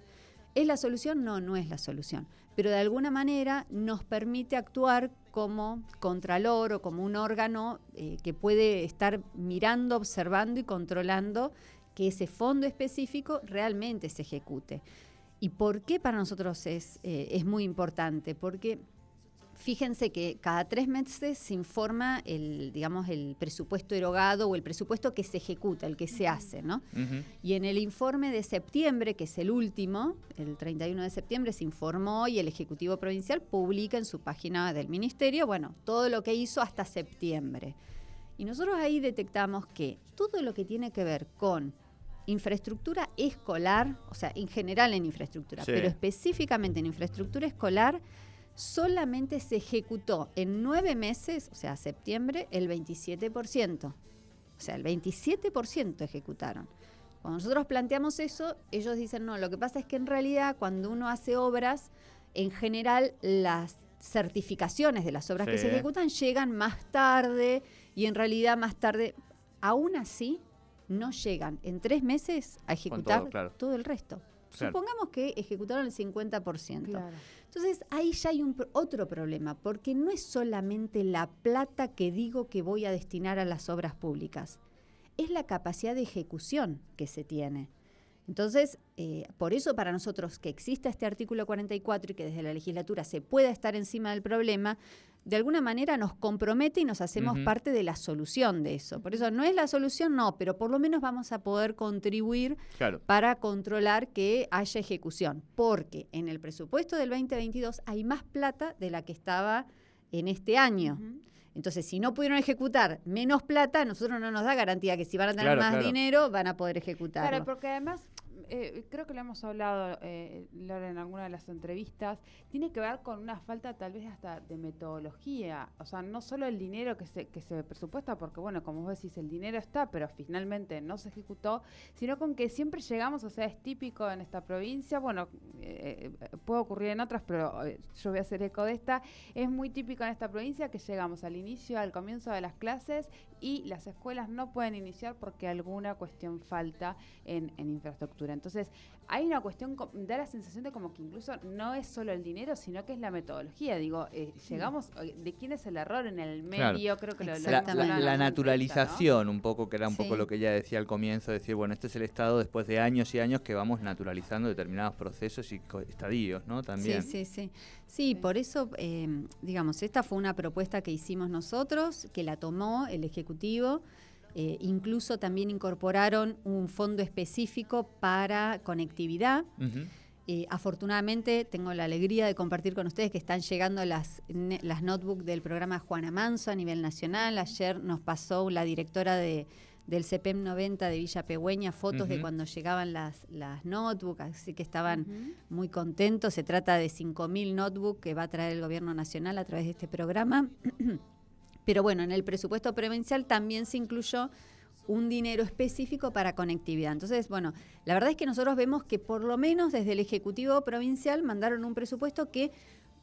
¿Es 0.55 0.65
la 0.65 0.77
solución? 0.77 1.23
No, 1.23 1.39
no 1.39 1.55
es 1.55 1.69
la 1.69 1.77
solución. 1.77 2.27
Pero 2.55 2.71
de 2.71 2.77
alguna 2.77 3.11
manera 3.11 3.67
nos 3.69 4.03
permite 4.03 4.57
actuar 4.57 5.11
como 5.31 5.83
contralor 5.99 6.73
o 6.73 6.81
como 6.81 7.03
un 7.03 7.15
órgano 7.15 7.79
eh, 7.93 8.17
que 8.23 8.33
puede 8.33 8.83
estar 8.83 9.21
mirando, 9.35 9.95
observando 9.95 10.59
y 10.59 10.63
controlando 10.63 11.53
que 11.99 12.07
ese 12.07 12.27
fondo 12.27 12.65
específico 12.65 13.41
realmente 13.43 14.07
se 14.07 14.21
ejecute. 14.21 14.81
¿Y 15.41 15.49
por 15.49 15.81
qué 15.81 15.99
para 15.99 16.17
nosotros 16.17 16.65
es, 16.65 16.97
eh, 17.03 17.27
es 17.31 17.43
muy 17.43 17.65
importante? 17.65 18.35
Porque 18.35 18.79
fíjense 19.55 20.09
que 20.09 20.37
cada 20.39 20.63
tres 20.63 20.87
meses 20.87 21.37
se 21.37 21.53
informa 21.53 22.21
el, 22.23 22.71
digamos, 22.71 23.09
el 23.09 23.35
presupuesto 23.37 23.95
erogado 23.95 24.47
o 24.47 24.55
el 24.55 24.63
presupuesto 24.63 25.13
que 25.13 25.25
se 25.25 25.35
ejecuta, 25.35 25.87
el 25.87 25.97
que 25.97 26.07
se 26.07 26.25
hace, 26.25 26.61
¿no? 26.61 26.81
Y 27.43 27.55
en 27.55 27.65
el 27.65 27.77
informe 27.77 28.31
de 28.31 28.43
septiembre, 28.43 29.15
que 29.15 29.25
es 29.25 29.37
el 29.37 29.51
último, 29.51 30.15
el 30.37 30.55
31 30.55 31.03
de 31.03 31.09
septiembre, 31.09 31.51
se 31.51 31.65
informó 31.65 32.29
y 32.29 32.39
el 32.39 32.47
Ejecutivo 32.47 32.95
Provincial 32.95 33.41
publica 33.41 33.97
en 33.97 34.05
su 34.05 34.19
página 34.19 34.71
del 34.71 34.87
Ministerio, 34.87 35.45
bueno, 35.45 35.75
todo 35.83 36.07
lo 36.07 36.23
que 36.23 36.33
hizo 36.33 36.61
hasta 36.61 36.85
septiembre. 36.85 37.75
Y 38.37 38.45
nosotros 38.45 38.75
ahí 38.77 39.01
detectamos 39.01 39.65
que 39.65 39.97
todo 40.15 40.41
lo 40.41 40.53
que 40.53 40.63
tiene 40.63 40.91
que 40.91 41.03
ver 41.03 41.27
con 41.37 41.73
infraestructura 42.31 43.09
escolar, 43.17 43.97
o 44.09 44.13
sea, 44.13 44.31
en 44.35 44.47
general 44.47 44.93
en 44.93 45.05
infraestructura, 45.05 45.63
pero 45.65 45.87
específicamente 45.87 46.79
en 46.79 46.85
infraestructura 46.85 47.47
escolar, 47.47 48.01
solamente 48.55 49.39
se 49.39 49.55
ejecutó 49.55 50.29
en 50.35 50.61
nueve 50.61 50.95
meses, 50.95 51.49
o 51.51 51.55
sea, 51.55 51.75
septiembre, 51.75 52.47
el 52.51 52.69
27%. 52.69 53.85
O 53.85 54.61
sea, 54.61 54.75
el 54.75 54.83
27% 54.83 56.01
ejecutaron. 56.01 56.67
Cuando 57.21 57.37
nosotros 57.37 57.65
planteamos 57.65 58.19
eso, 58.19 58.57
ellos 58.71 58.97
dicen, 58.97 59.25
no, 59.25 59.37
lo 59.37 59.49
que 59.49 59.57
pasa 59.57 59.79
es 59.79 59.85
que 59.85 59.95
en 59.95 60.05
realidad 60.05 60.55
cuando 60.57 60.89
uno 60.89 61.09
hace 61.09 61.37
obras, 61.37 61.91
en 62.33 62.51
general 62.51 63.13
las 63.21 63.77
certificaciones 63.99 65.03
de 65.03 65.11
las 65.11 65.29
obras 65.29 65.47
que 65.47 65.57
se 65.57 65.69
ejecutan 65.69 66.09
llegan 66.09 66.51
más 66.51 66.85
tarde 66.91 67.63
y 67.95 68.05
en 68.05 68.15
realidad 68.15 68.57
más 68.57 68.75
tarde, 68.75 69.15
aún 69.61 69.95
así, 69.95 70.39
no 70.89 71.11
llegan 71.11 71.59
en 71.63 71.79
tres 71.79 72.03
meses 72.03 72.57
a 72.67 72.73
ejecutar 72.73 73.19
todo, 73.21 73.29
claro. 73.29 73.51
todo 73.51 73.75
el 73.75 73.83
resto. 73.83 74.21
Claro. 74.57 74.73
Supongamos 74.73 75.09
que 75.09 75.33
ejecutaron 75.37 75.85
el 75.85 75.93
50%. 75.93 76.83
Claro. 76.83 77.15
Entonces 77.45 77.83
ahí 77.89 78.11
ya 78.11 78.29
hay 78.31 78.41
un, 78.41 78.55
otro 78.73 79.07
problema, 79.07 79.55
porque 79.55 79.95
no 79.95 80.11
es 80.11 80.23
solamente 80.23 81.03
la 81.03 81.29
plata 81.29 81.89
que 81.89 82.11
digo 82.11 82.47
que 82.47 82.61
voy 82.61 82.85
a 82.85 82.91
destinar 82.91 83.39
a 83.39 83.45
las 83.45 83.69
obras 83.69 83.95
públicas, 83.95 84.59
es 85.17 85.29
la 85.29 85.45
capacidad 85.45 85.95
de 85.95 86.03
ejecución 86.03 86.81
que 86.95 87.07
se 87.07 87.23
tiene. 87.23 87.69
Entonces, 88.27 88.77
eh, 88.95 89.25
por 89.39 89.55
eso 89.55 89.75
para 89.75 89.91
nosotros 89.91 90.37
que 90.37 90.49
exista 90.49 90.87
este 90.87 91.07
artículo 91.07 91.47
44 91.47 92.11
y 92.11 92.15
que 92.15 92.25
desde 92.25 92.43
la 92.43 92.53
legislatura 92.53 93.03
se 93.03 93.21
pueda 93.21 93.49
estar 93.49 93.75
encima 93.75 94.11
del 94.11 94.21
problema, 94.21 94.77
de 95.25 95.35
alguna 95.35 95.61
manera 95.61 95.97
nos 95.97 96.13
compromete 96.15 96.81
y 96.81 96.85
nos 96.85 97.01
hacemos 97.01 97.37
parte 97.45 97.71
de 97.71 97.83
la 97.83 97.95
solución 97.95 98.63
de 98.63 98.75
eso. 98.75 99.01
Por 99.01 99.13
eso 99.13 99.29
no 99.29 99.43
es 99.43 99.53
la 99.53 99.67
solución, 99.67 100.15
no, 100.15 100.37
pero 100.37 100.57
por 100.57 100.71
lo 100.71 100.79
menos 100.79 101.01
vamos 101.01 101.31
a 101.31 101.43
poder 101.43 101.75
contribuir 101.75 102.57
Claro. 102.77 102.99
para 103.05 103.35
controlar 103.35 104.07
que 104.07 104.47
haya 104.49 104.79
ejecución, 104.79 105.43
porque 105.55 106.07
en 106.11 106.29
el 106.29 106.39
presupuesto 106.39 106.95
del 106.95 107.09
2022 107.09 107.81
hay 107.85 108.03
más 108.03 108.23
plata 108.23 108.75
de 108.79 108.89
la 108.89 109.03
que 109.03 109.11
estaba 109.11 109.67
en 110.11 110.27
este 110.27 110.57
año. 110.57 110.99
Entonces, 111.53 111.85
si 111.85 111.99
no 111.99 112.13
pudieron 112.13 112.37
ejecutar 112.37 113.01
menos 113.05 113.43
plata, 113.43 113.81
a 113.81 113.85
nosotros 113.85 114.19
no 114.19 114.31
nos 114.31 114.43
da 114.43 114.55
garantía 114.55 114.95
que 114.97 115.03
si 115.05 115.17
van 115.17 115.29
a 115.29 115.31
tener 115.33 115.45
Claro, 115.47 115.61
más 115.61 115.71
claro. 115.71 115.85
dinero, 115.85 116.29
van 116.31 116.47
a 116.47 116.55
poder 116.55 116.77
ejecutarlo. 116.77 117.29
Claro, 117.29 117.43
porque 117.45 117.67
además, 117.67 118.01
eh, 118.49 118.85
creo 118.89 119.05
que 119.05 119.13
lo 119.13 119.21
hemos 119.21 119.43
hablado, 119.43 119.97
eh, 120.01 120.47
Laura, 120.53 120.89
en 120.89 120.97
alguna 120.97 121.23
de 121.23 121.29
las 121.29 121.49
entrevistas, 121.49 122.19
tiene 122.49 122.71
que 122.71 122.79
ver 122.79 122.99
con 123.01 123.19
una 123.19 123.39
falta 123.39 123.73
tal 123.73 123.93
vez 123.93 124.05
hasta 124.05 124.39
de 124.39 124.57
metodología. 124.57 125.69
O 125.77 125.85
sea, 125.85 126.01
no 126.01 126.21
solo 126.21 126.45
el 126.45 126.57
dinero 126.57 126.97
que 126.97 127.05
se, 127.05 127.25
presupuesta, 127.63 128.17
porque 128.17 128.39
bueno, 128.39 128.63
como 128.63 128.81
vos 128.81 129.01
decís, 129.01 129.17
el 129.17 129.29
dinero 129.29 129.57
está, 129.57 129.89
pero 129.91 130.07
finalmente 130.07 130.81
no 130.81 130.97
se 130.97 131.09
ejecutó, 131.09 131.63
sino 131.93 132.17
con 132.17 132.35
que 132.35 132.49
siempre 132.49 132.81
llegamos, 132.81 133.23
o 133.23 133.29
sea, 133.29 133.45
es 133.45 133.61
típico 133.61 134.09
en 134.09 134.21
esta 134.21 134.41
provincia, 134.41 134.99
bueno, 134.99 135.27
eh, 135.61 136.11
eh, 136.21 136.37
puede 136.45 136.61
ocurrir 136.61 136.89
en 136.89 136.99
otras, 136.99 137.21
pero 137.25 137.53
yo 137.65 138.09
voy 138.09 138.19
a 138.19 138.21
hacer 138.21 138.41
eco 138.43 138.63
de 138.63 138.73
esta, 138.73 139.01
es 139.35 139.49
muy 139.49 139.69
típico 139.69 140.03
en 140.03 140.09
esta 140.09 140.29
provincia 140.29 140.69
que 140.69 140.79
llegamos 140.79 141.23
al 141.23 141.35
inicio, 141.35 141.79
al 141.79 141.91
comienzo 141.91 142.31
de 142.31 142.41
las 142.41 142.53
clases 142.53 143.09
y 143.41 143.63
las 143.65 143.87
escuelas 143.87 144.29
no 144.29 144.51
pueden 144.51 144.75
iniciar 144.75 145.15
porque 145.15 145.47
alguna 145.47 145.95
cuestión 145.95 146.39
falta 146.39 146.97
en 147.25 147.51
infraestructura. 147.57 148.28
Entonces, 148.33 148.69
hay 149.07 149.25
una 149.25 149.41
cuestión, 149.41 149.75
da 149.93 150.17
la 150.17 150.25
sensación 150.27 150.63
de 150.63 150.71
como 150.71 150.93
que 150.93 151.01
incluso 151.01 151.33
no 151.43 151.73
es 151.73 151.87
solo 151.87 152.11
el 152.11 152.23
dinero, 152.23 152.55
sino 152.55 152.85
que 152.85 152.93
es 152.93 152.99
la 152.99 153.09
metodología. 153.11 153.77
Digo, 153.77 154.07
eh, 154.11 154.33
llegamos, 154.49 154.91
eh, 155.01 155.15
¿de 155.17 155.33
quién 155.33 155.51
es 155.51 155.65
el 155.65 155.77
error 155.77 156.05
en 156.05 156.19
el 156.19 156.43
Claro. 156.43 156.73
medio? 156.77 156.97
Creo 156.97 157.15
que 157.17 157.23
lo, 157.23 157.33
lo 157.39 157.49
La, 157.49 157.61
la- 157.73 157.99
la 157.99 158.17
naturalización, 158.17 159.29
un 159.29 159.41
poco, 159.41 159.67
que 159.69 159.77
era 159.77 159.87
un 159.87 159.95
poco 159.95 160.15
lo 160.15 160.27
que 160.27 160.35
ella 160.35 160.51
decía 160.51 160.79
al 160.79 160.85
comienzo, 160.85 161.31
decir, 161.31 161.55
bueno, 161.55 161.73
este 161.73 161.87
es 161.87 161.95
el 161.95 162.03
Estado 162.03 162.37
después 162.37 162.67
de 162.67 162.79
años 162.79 163.13
y 163.15 163.19
años 163.19 163.41
que 163.41 163.53
vamos 163.55 163.81
naturalizando 163.81 164.47
determinados 164.47 164.93
procesos 164.95 165.51
y 165.51 165.61
estadios, 165.87 166.45
¿no? 166.47 166.61
También. 166.63 167.01
Sí, 167.03 167.25
sí, 167.25 167.25
sí. 167.25 167.51
Sí, 167.87 168.15
por 168.15 168.37
eso, 168.37 168.69
eh, 168.77 169.07
digamos, 169.41 169.81
esta 169.81 170.03
fue 170.03 170.17
una 170.17 170.35
propuesta 170.35 170.81
que 170.81 170.91
hicimos 170.91 171.29
nosotros, 171.29 172.07
que 172.13 172.23
la 172.23 172.37
tomó 172.37 172.85
el 172.87 173.03
Ejecutivo. 173.03 173.81
Eh, 174.35 174.57
incluso 174.61 175.17
también 175.17 175.49
incorporaron 175.49 176.37
un 176.43 176.69
fondo 176.69 177.01
específico 177.01 177.89
para 177.99 178.59
conectividad. 178.63 179.43
Eh, 180.31 180.45
afortunadamente 180.51 181.43
tengo 181.43 181.73
la 181.73 181.85
alegría 181.85 182.27
de 182.27 182.35
compartir 182.35 182.75
con 182.75 182.85
ustedes 182.85 183.09
que 183.09 183.17
están 183.17 183.41
llegando 183.41 183.83
las, 183.85 184.21
ne- 184.27 184.59
las 184.61 184.83
notebooks 184.83 185.25
del 185.25 185.41
programa 185.41 185.79
Juana 185.79 186.11
Manso 186.11 186.51
a 186.51 186.55
nivel 186.55 186.83
nacional. 186.83 187.39
Ayer 187.39 187.83
nos 187.83 187.99
pasó 187.99 188.47
la 188.51 188.63
directora 188.63 189.15
de, 189.15 189.47
del 189.87 190.05
CPEM 190.05 190.43
90 190.43 190.87
de 190.87 190.99
Villa 190.99 191.25
Pegüeña 191.25 191.71
fotos 191.71 192.07
de 192.07 192.21
cuando 192.21 192.43
llegaban 192.43 192.93
las, 192.93 193.25
las 193.31 193.65
notebooks, 193.65 194.21
así 194.21 194.53
que 194.53 194.61
estaban 194.61 195.07
muy 195.49 195.67
contentos. 195.67 196.35
Se 196.35 196.43
trata 196.43 196.75
de 196.75 196.85
5.000 196.85 197.55
notebooks 197.55 197.99
que 197.99 198.13
va 198.13 198.21
a 198.23 198.27
traer 198.27 198.53
el 198.55 198.61
gobierno 198.61 198.93
nacional 198.93 199.39
a 199.39 199.45
través 199.45 199.65
de 199.65 199.71
este 199.71 199.87
programa. 199.87 200.47
Pero 201.65 201.83
bueno, 201.83 202.03
en 202.03 202.11
el 202.11 202.23
presupuesto 202.23 202.73
provincial 202.73 203.25
también 203.25 203.65
se 203.65 203.77
incluyó 203.77 204.29
un 204.87 205.07
dinero 205.07 205.43
específico 205.43 206.11
para 206.11 206.33
conectividad. 206.33 206.91
Entonces, 206.91 207.29
bueno, 207.29 207.53
la 207.85 207.93
verdad 207.93 208.09
es 208.09 208.15
que 208.15 208.25
nosotros 208.25 208.55
vemos 208.55 208.83
que 208.83 208.97
por 208.97 209.23
lo 209.23 209.37
menos 209.37 209.71
desde 209.71 209.91
el 209.91 209.99
Ejecutivo 209.99 210.61
Provincial 210.61 211.21
mandaron 211.21 211.63
un 211.63 211.75
presupuesto 211.75 212.31
que 212.31 212.51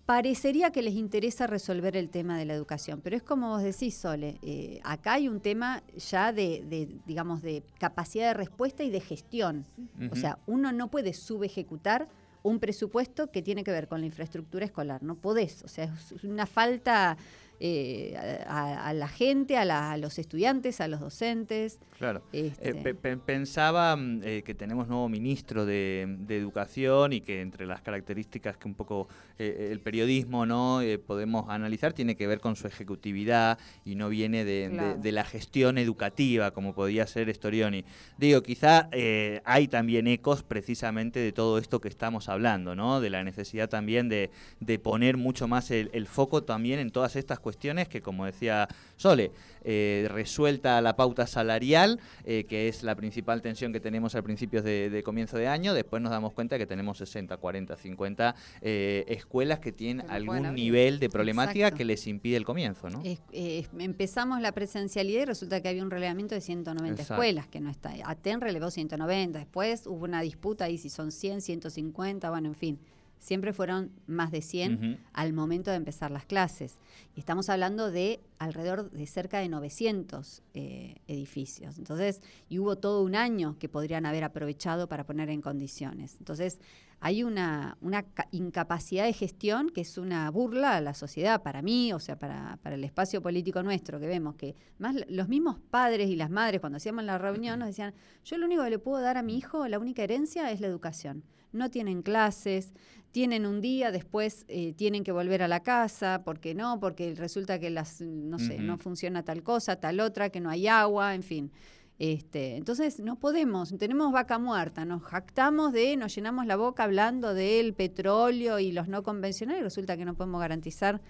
parecería 0.05 0.71
que 0.71 0.83
les 0.83 0.95
interesa 0.95 1.47
resolver 1.47 1.97
el 1.97 2.09
tema 2.09 2.39
de 2.39 2.45
la 2.45 2.55
educación. 2.55 3.01
Pero 3.03 3.17
es 3.17 3.23
como 3.23 3.51
vos 3.51 3.63
decís, 3.63 3.97
Sole, 3.97 4.39
eh, 4.43 4.81
acá 4.85 5.15
hay 5.15 5.29
un 5.29 5.41
tema 5.41 5.83
ya 5.97 6.33
de, 6.33 6.65
de, 6.69 6.89
digamos, 7.07 7.43
de 7.43 7.63
capacidad 7.79 8.29
de 8.29 8.35
respuesta 8.35 8.85
y 8.85 8.91
de 8.91 9.01
gestión. 9.01 9.65
O 10.11 10.17
sea, 10.17 10.39
uno 10.47 10.73
no 10.73 10.89
puede 10.91 11.13
subejecutar 11.13 12.09
un 12.45 12.61
presupuesto 12.61 13.33
que 13.33 13.43
tiene 13.43 13.65
que 13.65 13.73
ver 13.73 13.89
con 13.89 14.01
la 14.01 14.07
infraestructura 14.07 14.65
escolar. 14.65 15.03
No 15.03 15.17
podés. 15.17 15.65
O 15.65 15.69
sea, 15.69 15.85
es 15.85 16.25
una 16.25 16.47
falta 16.47 17.17
eh, 17.61 18.15
a, 18.47 18.89
a 18.89 18.93
la 18.95 19.09
gente, 19.09 19.57
a, 19.57 19.65
la- 19.65 19.93
a 19.93 19.97
los 19.97 20.19
estudiantes, 20.19 20.81
a 20.81 20.89
los 20.89 21.01
docentes. 21.01 21.79
Claro. 21.99 22.23
Este, 22.33 22.71
Eh, 22.71 22.75
pe- 22.75 22.95
pe- 22.95 23.17
pensaba 23.17 23.97
mm, 23.97 24.21
eh, 24.25 24.43
que 24.45 24.55
tenemos 24.55 24.89
nuevo 24.89 25.09
ministro 25.09 25.65
de, 25.67 26.07
de 26.21 26.37
Educación 26.37 27.13
y 27.13 27.21
que 27.21 27.41
entre 27.41 27.67
las 27.67 27.81
características 27.83 28.57
que 28.57 28.69
un 28.69 28.75
poco 28.75 29.09
el 29.39 29.81
periodismo 29.81 30.47
no 30.47 30.81
podemos 31.07 31.49
analizar 31.51 31.93
tiene 31.93 32.17
que 32.17 32.27
ver 32.27 32.41
con 32.41 32.57
su 32.57 32.67
ejecutividad 32.67 33.59
y 33.85 33.95
no 33.95 34.09
viene 34.09 34.45
de, 34.45 34.69
de- 34.69 34.77
Claro. 34.77 34.99
de 34.99 35.13
la 35.13 35.25
gestión 35.25 35.79
educativa 35.79 36.51
como 36.53 36.75
podía 36.75 37.07
ser 37.07 37.33
Storioni. 37.35 37.85
Digo, 38.19 38.43
quizá 38.43 38.89
eh, 38.93 39.41
hay 39.45 39.69
también 39.69 40.07
ecos 40.07 40.43
precisamente 40.43 41.21
de 41.21 41.33
todo 41.33 41.59
esto 41.59 41.81
que 41.81 41.89
estamos 41.89 42.29
hablando, 42.29 42.75
¿no? 42.75 43.01
De 43.01 43.11
la 43.11 43.25
necesidad 43.25 43.69
también 43.69 44.09
de, 44.09 44.31
de 44.61 44.79
poner 44.79 45.17
mucho 45.17 45.49
más 45.49 45.71
el, 45.71 45.91
el 45.93 46.07
foco 46.07 46.43
también 46.43 46.79
en 46.81 46.91
todas 46.91 47.17
estas 47.17 47.39
cuestiones 47.51 47.87
que, 47.87 48.03
como 48.03 48.27
decía 48.27 48.67
Sole, 48.97 49.31
eh, 49.63 50.09
resuelta 50.11 50.81
la 50.81 50.97
pauta 50.97 51.29
salarial, 51.29 52.01
eh, 52.25 52.43
que 52.49 52.67
es 52.67 52.83
la 52.83 52.97
principal 52.97 53.41
tensión 53.41 53.73
que 53.73 53.79
tenemos 53.79 54.17
al 54.17 54.25
principio 54.25 54.63
de, 54.63 54.91
de 54.91 55.03
comienzo 55.05 55.39
de 55.39 55.47
año, 55.47 55.73
después 55.75 56.03
nos 56.03 56.11
damos 56.11 56.33
cuenta 56.33 56.59
que 56.59 56.67
tenemos 56.67 56.99
60, 56.99 57.37
40, 57.37 57.77
50 57.77 58.35
eh, 58.63 59.05
escuelas 59.07 59.61
que 59.61 59.71
tienen 59.71 60.11
algún 60.11 60.55
nivel 60.55 60.99
de 60.99 61.09
problemática 61.09 61.67
Exacto. 61.67 61.79
que 61.79 61.85
les 61.85 62.05
impide 62.09 62.37
el 62.37 62.45
comienzo, 62.45 62.91
¿no? 62.91 63.01
es- 63.05 63.71
empezamos 63.79 64.41
la 64.41 64.51
presencialidad 64.51 65.23
y 65.23 65.25
resulta 65.27 65.61
que 65.63 65.69
había 65.69 65.85
un 65.85 65.91
relevamiento 65.93 66.35
de 66.35 66.41
190 66.41 67.01
Exacto. 67.03 67.15
escuelas, 67.15 67.47
que 67.47 67.61
no 67.61 67.71
está. 67.71 67.93
ATEN 68.05 68.41
relevó 68.41 68.73
190, 68.73 69.39
después 69.39 69.87
hubo 69.87 70.05
una 70.05 70.21
disputa 70.21 70.65
ahí 70.65 70.79
si 70.79 70.91
son 70.91 71.13
100, 71.13 71.43
150, 71.43 72.29
bueno, 72.29 72.49
en 72.49 72.55
fin. 72.57 72.79
Siempre 73.19 73.53
fueron 73.53 73.91
más 74.07 74.31
de 74.31 74.41
100 74.43 74.75
Ujú. 74.75 75.01
al 75.13 75.33
momento 75.33 75.71
de 75.71 75.77
empezar 75.77 76.11
las 76.11 76.25
clases. 76.25 76.79
Y 77.15 77.21
estamos 77.21 77.49
hablando 77.49 77.91
de 77.91 78.21
alrededor 78.39 78.91
de 78.91 79.07
cerca 79.07 79.39
de 79.39 79.49
900 79.49 80.43
eh, 80.55 80.97
edificios. 81.09 81.79
Entonces, 81.79 82.21
y 82.49 82.59
hubo 82.59 82.77
todo 82.77 83.03
un 83.03 83.17
año 83.17 83.57
que 83.59 83.69
podrían 83.69 84.07
haber 84.07 84.25
aprovechado 84.25 84.89
para 84.89 85.05
poner 85.05 85.29
en 85.31 85.41
condiciones. 85.41 86.17
Entonces, 86.19 86.61
hay 87.01 87.23
una, 87.23 87.77
una 87.81 88.03
ca- 88.03 88.29
incapacidad 88.31 89.05
de 89.05 89.13
gestión 89.13 89.69
que 89.71 89.83
es 89.83 89.99
una 89.99 90.31
burla 90.31 90.77
a 90.77 90.81
la 90.81 90.95
sociedad, 90.95 91.43
para 91.43 91.63
mí, 91.63 91.93
o 91.93 91.99
sea, 92.01 92.19
para, 92.19 92.59
para 92.63 92.75
el 92.75 92.85
espacio 92.85 93.21
político 93.21 93.63
nuestro, 93.63 94.01
que 94.01 94.07
vemos 94.07 94.35
que 94.37 94.55
más 94.79 94.97
los 95.09 95.29
mismos 95.29 95.59
padres 95.71 96.09
y 96.09 96.17
las 96.17 96.31
madres, 96.31 96.61
cuando 96.61 96.79
hacíamos 96.79 97.05
la 97.05 97.19
reunión, 97.19 97.59
nos 97.59 97.69
decían, 97.69 97.95
yo 98.25 98.39
lo 98.39 98.47
único 98.47 98.65
que 98.65 98.71
le 98.71 98.79
puedo 98.79 99.03
dar 99.03 99.17
a 99.19 99.23
mi 99.23 99.37
hijo, 99.37 99.69
la 99.69 99.79
única 99.79 100.03
herencia 100.03 100.51
es 100.51 100.61
la 100.61 100.67
educación. 100.67 101.23
No 101.53 101.71
tienen 101.71 102.03
clases, 102.03 102.73
tienen 103.13 103.47
un 103.47 103.61
día, 103.61 103.91
después 103.93 104.45
eh, 104.49 104.75
tienen 104.75 105.05
que 105.05 105.13
volver 105.13 105.43
a 105.43 105.49
la 105.49 105.61
casa, 105.61 106.23
porque 106.25 106.55
no, 106.55 106.81
porque 106.81 107.15
resulta 107.15 107.59
que 107.59 107.71
las, 107.71 108.01
no 108.03 108.39
sé, 108.39 108.59
no 108.59 108.77
funciona 108.79 109.23
tal 109.23 109.43
cosa, 109.43 109.77
tal 109.77 110.01
otra, 110.01 110.29
que 110.29 110.41
no 110.41 110.51
hay 110.51 110.67
agua, 110.67 111.15
en 111.15 111.23
fin. 111.23 111.51
Este, 111.99 112.57
entonces 112.57 113.01
no 113.01 113.17
podemos, 113.19 113.75
tenemos 113.79 114.13
vaca 114.13 114.39
muerta, 114.39 114.85
nos 114.85 115.03
jactamos 115.03 115.73
de, 115.73 115.97
nos 115.97 116.15
llenamos 116.15 116.45
la 116.47 116.57
boca 116.57 116.85
hablando 116.85 117.33
del 117.33 117.73
petróleo 117.73 118.59
y 118.59 118.73
los 118.73 118.87
no 118.89 119.03
convencionales, 119.03 119.61
y 119.61 119.65
resulta 119.65 119.97
que 119.97 120.05
no 120.05 120.15
podemos 120.15 120.41
garantizar 120.41 121.01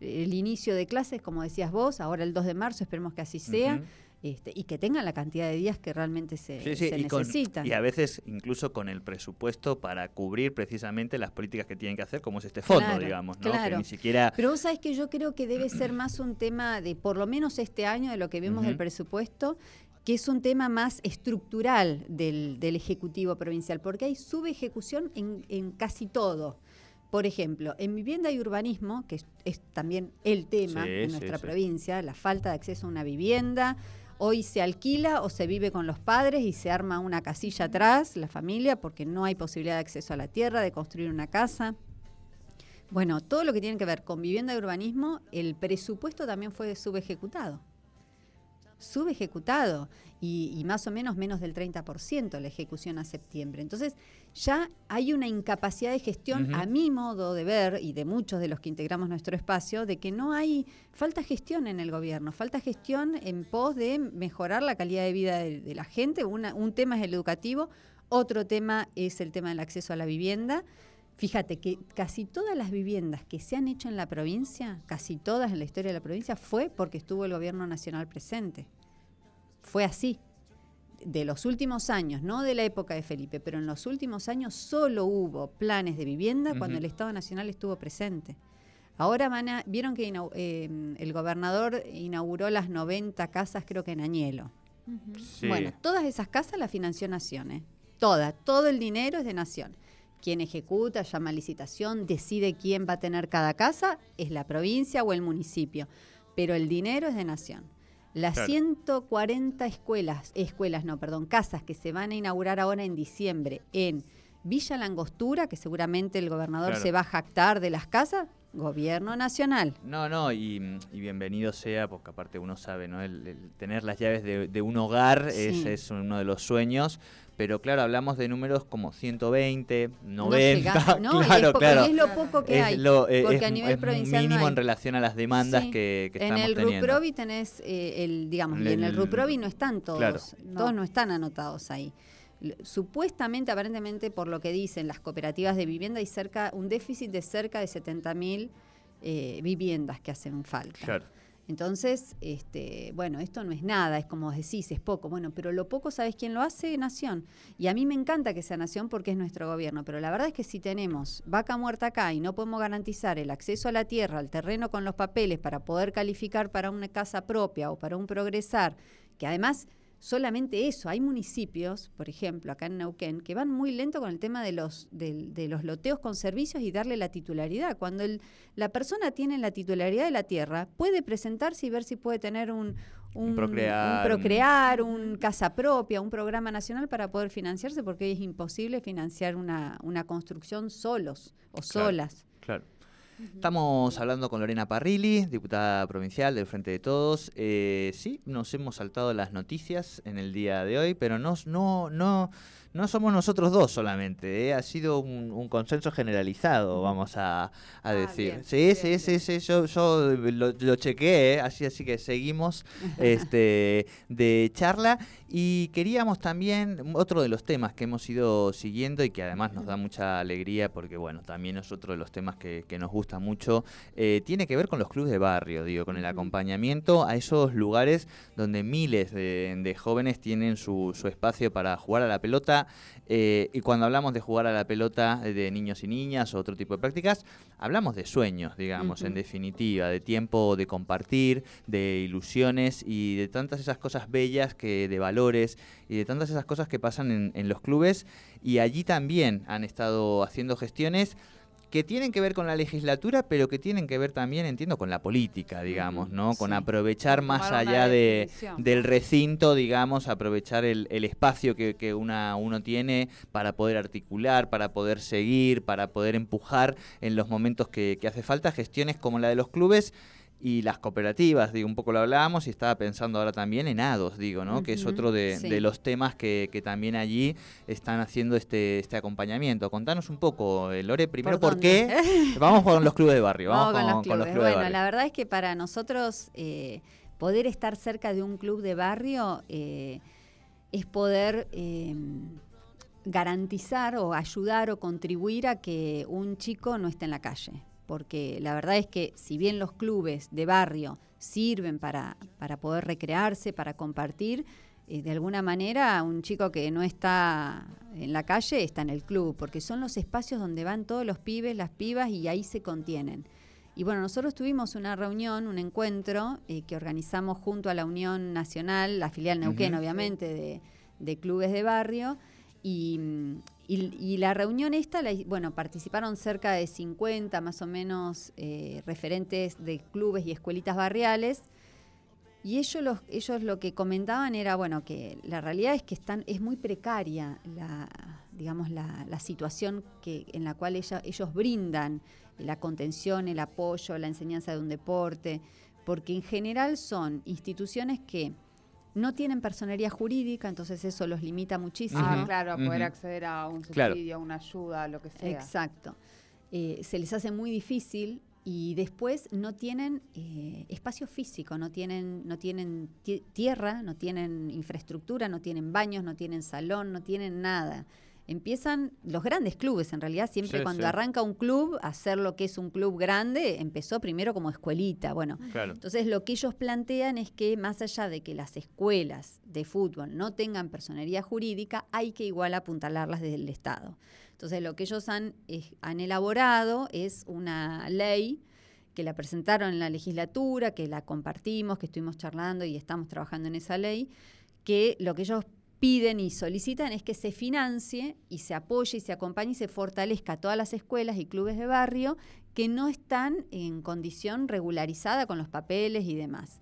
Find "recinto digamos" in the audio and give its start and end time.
258.84-260.06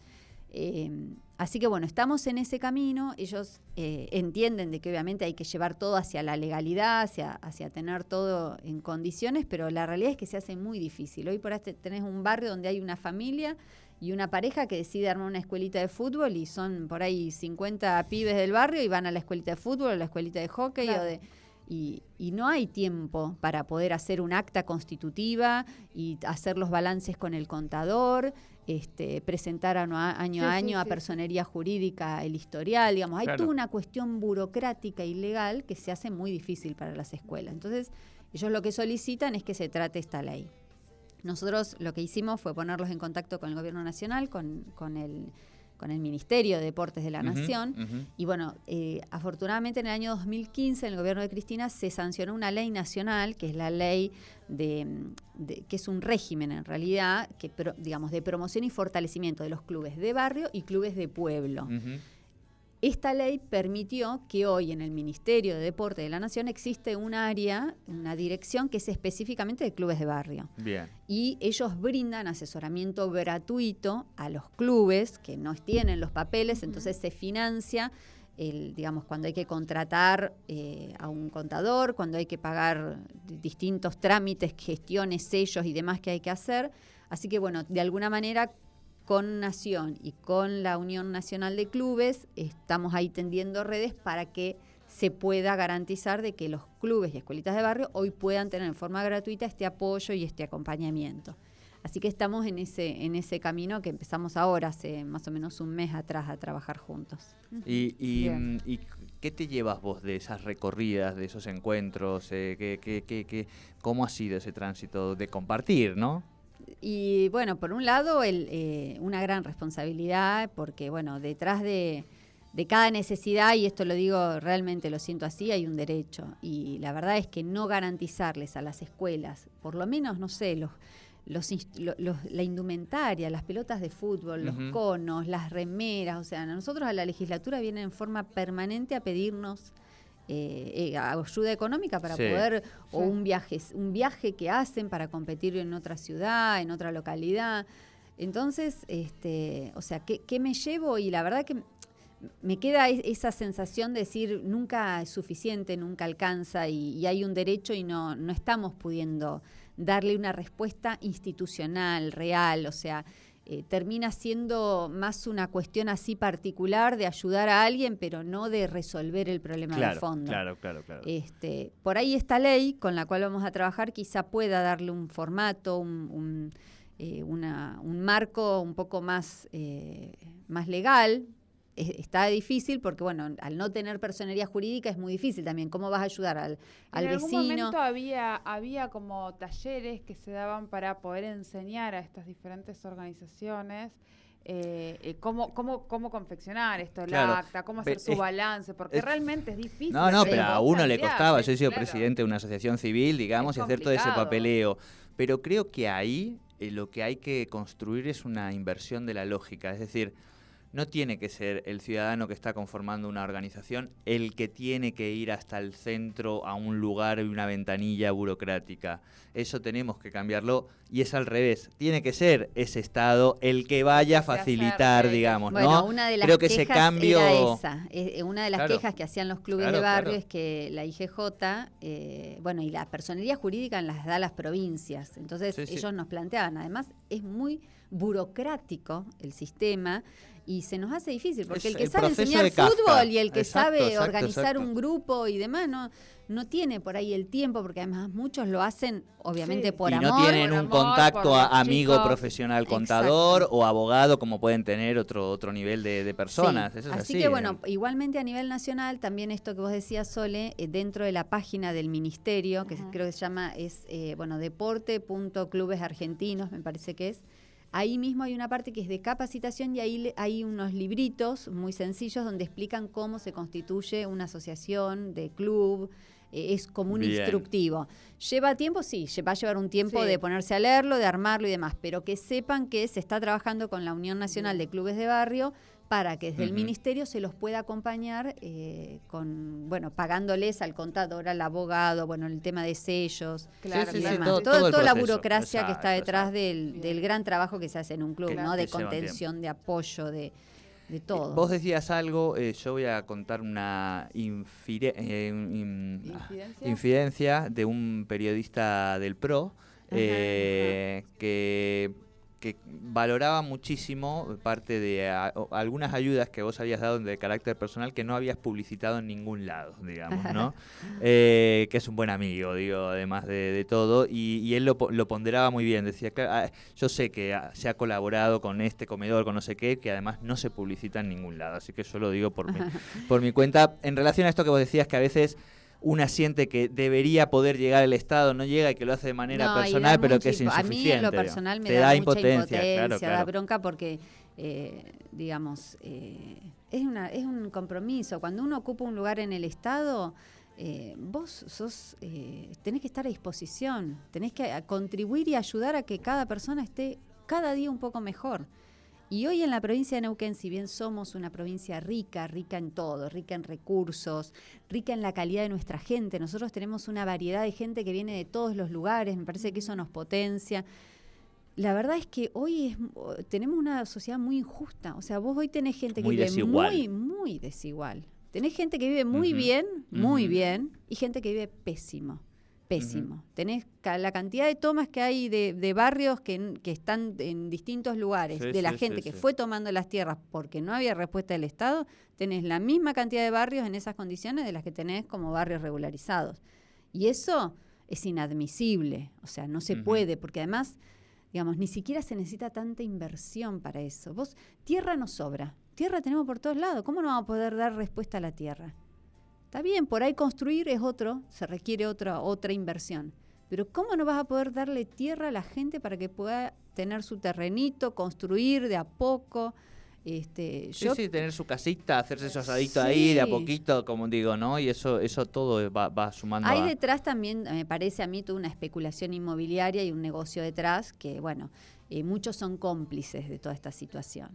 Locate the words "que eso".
369.52-369.74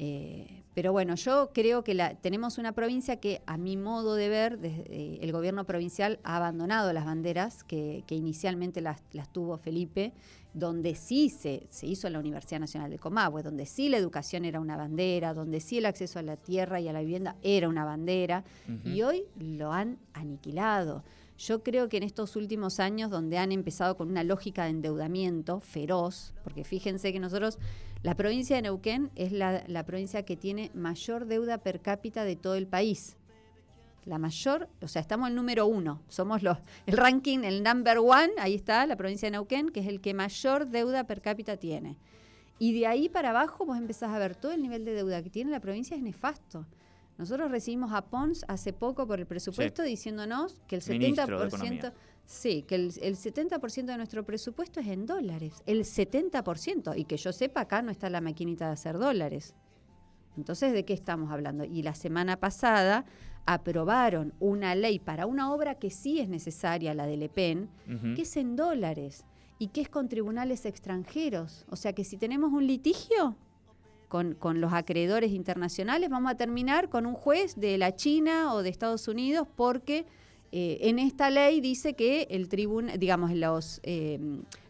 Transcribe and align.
Eh, 0.00 0.62
pero 0.74 0.92
bueno, 0.92 1.16
yo 1.16 1.50
creo 1.52 1.82
que 1.82 1.92
la, 1.92 2.14
tenemos 2.14 2.56
una 2.56 2.70
provincia 2.70 3.16
que, 3.16 3.42
a 3.46 3.58
mi 3.58 3.76
modo 3.76 4.14
de 4.14 4.28
ver, 4.28 4.60
desde, 4.60 4.82
eh, 4.82 5.18
el 5.22 5.32
gobierno 5.32 5.64
provincial 5.64 6.20
ha 6.22 6.36
abandonado 6.36 6.92
las 6.92 7.04
banderas 7.04 7.64
que, 7.64 8.04
que 8.06 8.14
inicialmente 8.14 8.80
las, 8.80 9.02
las 9.12 9.32
tuvo 9.32 9.58
Felipe, 9.58 10.12
donde 10.54 10.94
sí 10.94 11.30
se, 11.30 11.66
se 11.68 11.88
hizo 11.88 12.08
la 12.08 12.20
Universidad 12.20 12.60
Nacional 12.60 12.90
de 12.90 12.98
Comahue, 12.98 13.42
donde 13.42 13.66
sí 13.66 13.88
la 13.88 13.96
educación 13.96 14.44
era 14.44 14.60
una 14.60 14.76
bandera, 14.76 15.34
donde 15.34 15.58
sí 15.58 15.78
el 15.78 15.86
acceso 15.86 16.20
a 16.20 16.22
la 16.22 16.36
tierra 16.36 16.80
y 16.80 16.86
a 16.86 16.92
la 16.92 17.00
vivienda 17.00 17.36
era 17.42 17.68
una 17.68 17.84
bandera, 17.84 18.44
y 18.84 19.02
hoy 19.02 19.24
lo 19.36 19.72
han 19.72 19.98
aniquilado. 20.14 21.02
Yo 21.38 21.62
creo 21.62 21.88
que 21.88 21.98
en 21.98 22.02
estos 22.02 22.34
últimos 22.34 22.80
años, 22.80 23.10
donde 23.10 23.38
han 23.38 23.52
empezado 23.52 23.96
con 23.96 24.08
una 24.08 24.24
lógica 24.24 24.64
de 24.64 24.70
endeudamiento 24.70 25.60
feroz, 25.60 26.34
porque 26.42 26.64
fíjense 26.64 27.12
que 27.12 27.20
nosotros, 27.20 27.58
la 28.02 28.14
provincia 28.14 28.56
de 28.56 28.62
Neuquén 28.62 29.10
es 29.16 29.32
la, 29.32 29.84
provincia 29.84 30.24
que 30.24 30.36
tiene 30.36 30.70
mayor 30.74 31.26
deuda 31.26 31.58
per 31.58 31.80
cápita 31.80 32.24
de 32.24 32.36
todo 32.36 32.54
el 32.54 32.66
país. 32.66 33.16
La 34.04 34.18
mayor, 34.18 34.68
o 34.80 34.88
sea, 34.88 35.00
estamos 35.00 35.28
el 35.28 35.34
número 35.34 35.66
uno. 35.66 36.00
Somos 36.08 36.42
los, 36.42 36.58
el 36.86 36.96
ranking, 36.96 37.40
el 37.40 37.62
number 37.62 37.98
one, 37.98 38.30
ahí 38.38 38.54
está, 38.54 38.86
la 38.86 38.96
provincia 38.96 39.26
de 39.26 39.32
Neuquén, 39.32 39.70
que 39.70 39.80
es 39.80 39.86
el 39.88 40.00
que 40.00 40.14
mayor 40.14 40.68
deuda 40.68 41.04
per 41.04 41.20
cápita 41.20 41.56
tiene. 41.56 41.98
Y 42.60 42.78
de 42.78 42.86
ahí 42.86 43.08
para 43.08 43.30
abajo 43.30 43.66
vos 43.66 43.76
empezás 43.76 44.10
a 44.10 44.18
ver 44.18 44.36
todo 44.36 44.52
el 44.52 44.62
nivel 44.62 44.84
de 44.84 44.94
deuda 44.94 45.22
que 45.22 45.30
tiene 45.30 45.50
la 45.50 45.60
provincia 45.60 45.96
es 45.96 46.02
nefasto. 46.02 46.66
Nosotros 47.18 47.50
recibimos 47.50 47.92
a 47.92 48.02
Pons 48.02 48.44
hace 48.48 48.72
poco 48.72 49.06
por 49.06 49.18
el 49.18 49.26
presupuesto 49.26 49.82
diciéndonos 49.82 50.60
que 50.68 50.76
el 50.76 50.82
Ministro 50.98 51.40
de 51.40 51.46
70%, 51.46 51.48
Economía. 51.48 51.92
sí, 52.24 52.62
que 52.62 52.76
el, 52.76 52.92
el 53.02 53.16
70% 53.16 53.84
de 53.86 53.96
nuestro 53.96 54.24
presupuesto 54.24 54.78
es 54.80 54.86
en 54.86 55.04
dólares. 55.04 55.62
El 55.66 55.80
70%. 55.80 56.96
Y 56.96 57.04
que 57.04 57.16
yo 57.16 57.32
sepa, 57.32 57.62
acá 57.62 57.82
no 57.82 57.90
está 57.90 58.08
la 58.08 58.20
maquinita 58.20 58.66
de 58.66 58.72
hacer 58.72 58.98
dólares. 58.98 59.54
Entonces, 60.36 60.72
¿de 60.72 60.84
qué 60.84 60.92
estamos 60.94 61.32
hablando? 61.32 61.64
Y 61.64 61.82
la 61.82 61.94
semana 61.96 62.36
pasada 62.38 63.04
aprobaron 63.46 64.32
una 64.38 64.74
ley 64.76 64.98
para 65.00 65.26
una 65.26 65.52
obra 65.52 65.74
que 65.76 65.90
sí 65.90 66.20
es 66.20 66.28
necesaria, 66.28 66.94
la 66.94 67.06
del 67.06 67.22
EPEN, 67.24 67.68
Ujú. 67.86 68.14
que 68.14 68.22
es 68.22 68.36
en 68.36 68.54
dólares 68.54 69.24
y 69.58 69.68
que 69.68 69.80
es 69.80 69.88
con 69.88 70.08
tribunales 70.08 70.66
extranjeros. 70.66 71.64
O 71.70 71.74
sea 71.76 71.92
que 71.92 72.04
si 72.04 72.16
tenemos 72.18 72.52
un 72.52 72.66
litigio, 72.66 73.36
con, 74.08 74.34
con 74.34 74.60
los 74.60 74.72
acreedores 74.72 75.32
internacionales, 75.32 76.10
vamos 76.10 76.32
a 76.32 76.36
terminar 76.36 76.88
con 76.88 77.06
un 77.06 77.14
juez 77.14 77.56
de 77.56 77.78
la 77.78 77.94
China 77.94 78.54
o 78.54 78.62
de 78.62 78.70
Estados 78.70 79.06
Unidos 79.08 79.46
porque 79.54 80.06
eh, 80.50 80.78
en 80.82 80.98
esta 80.98 81.30
ley 81.30 81.60
dice 81.60 81.94
que 81.94 82.26
el 82.30 82.48
tribunal, 82.48 82.98
digamos, 82.98 83.32
los, 83.32 83.80
eh, 83.82 84.18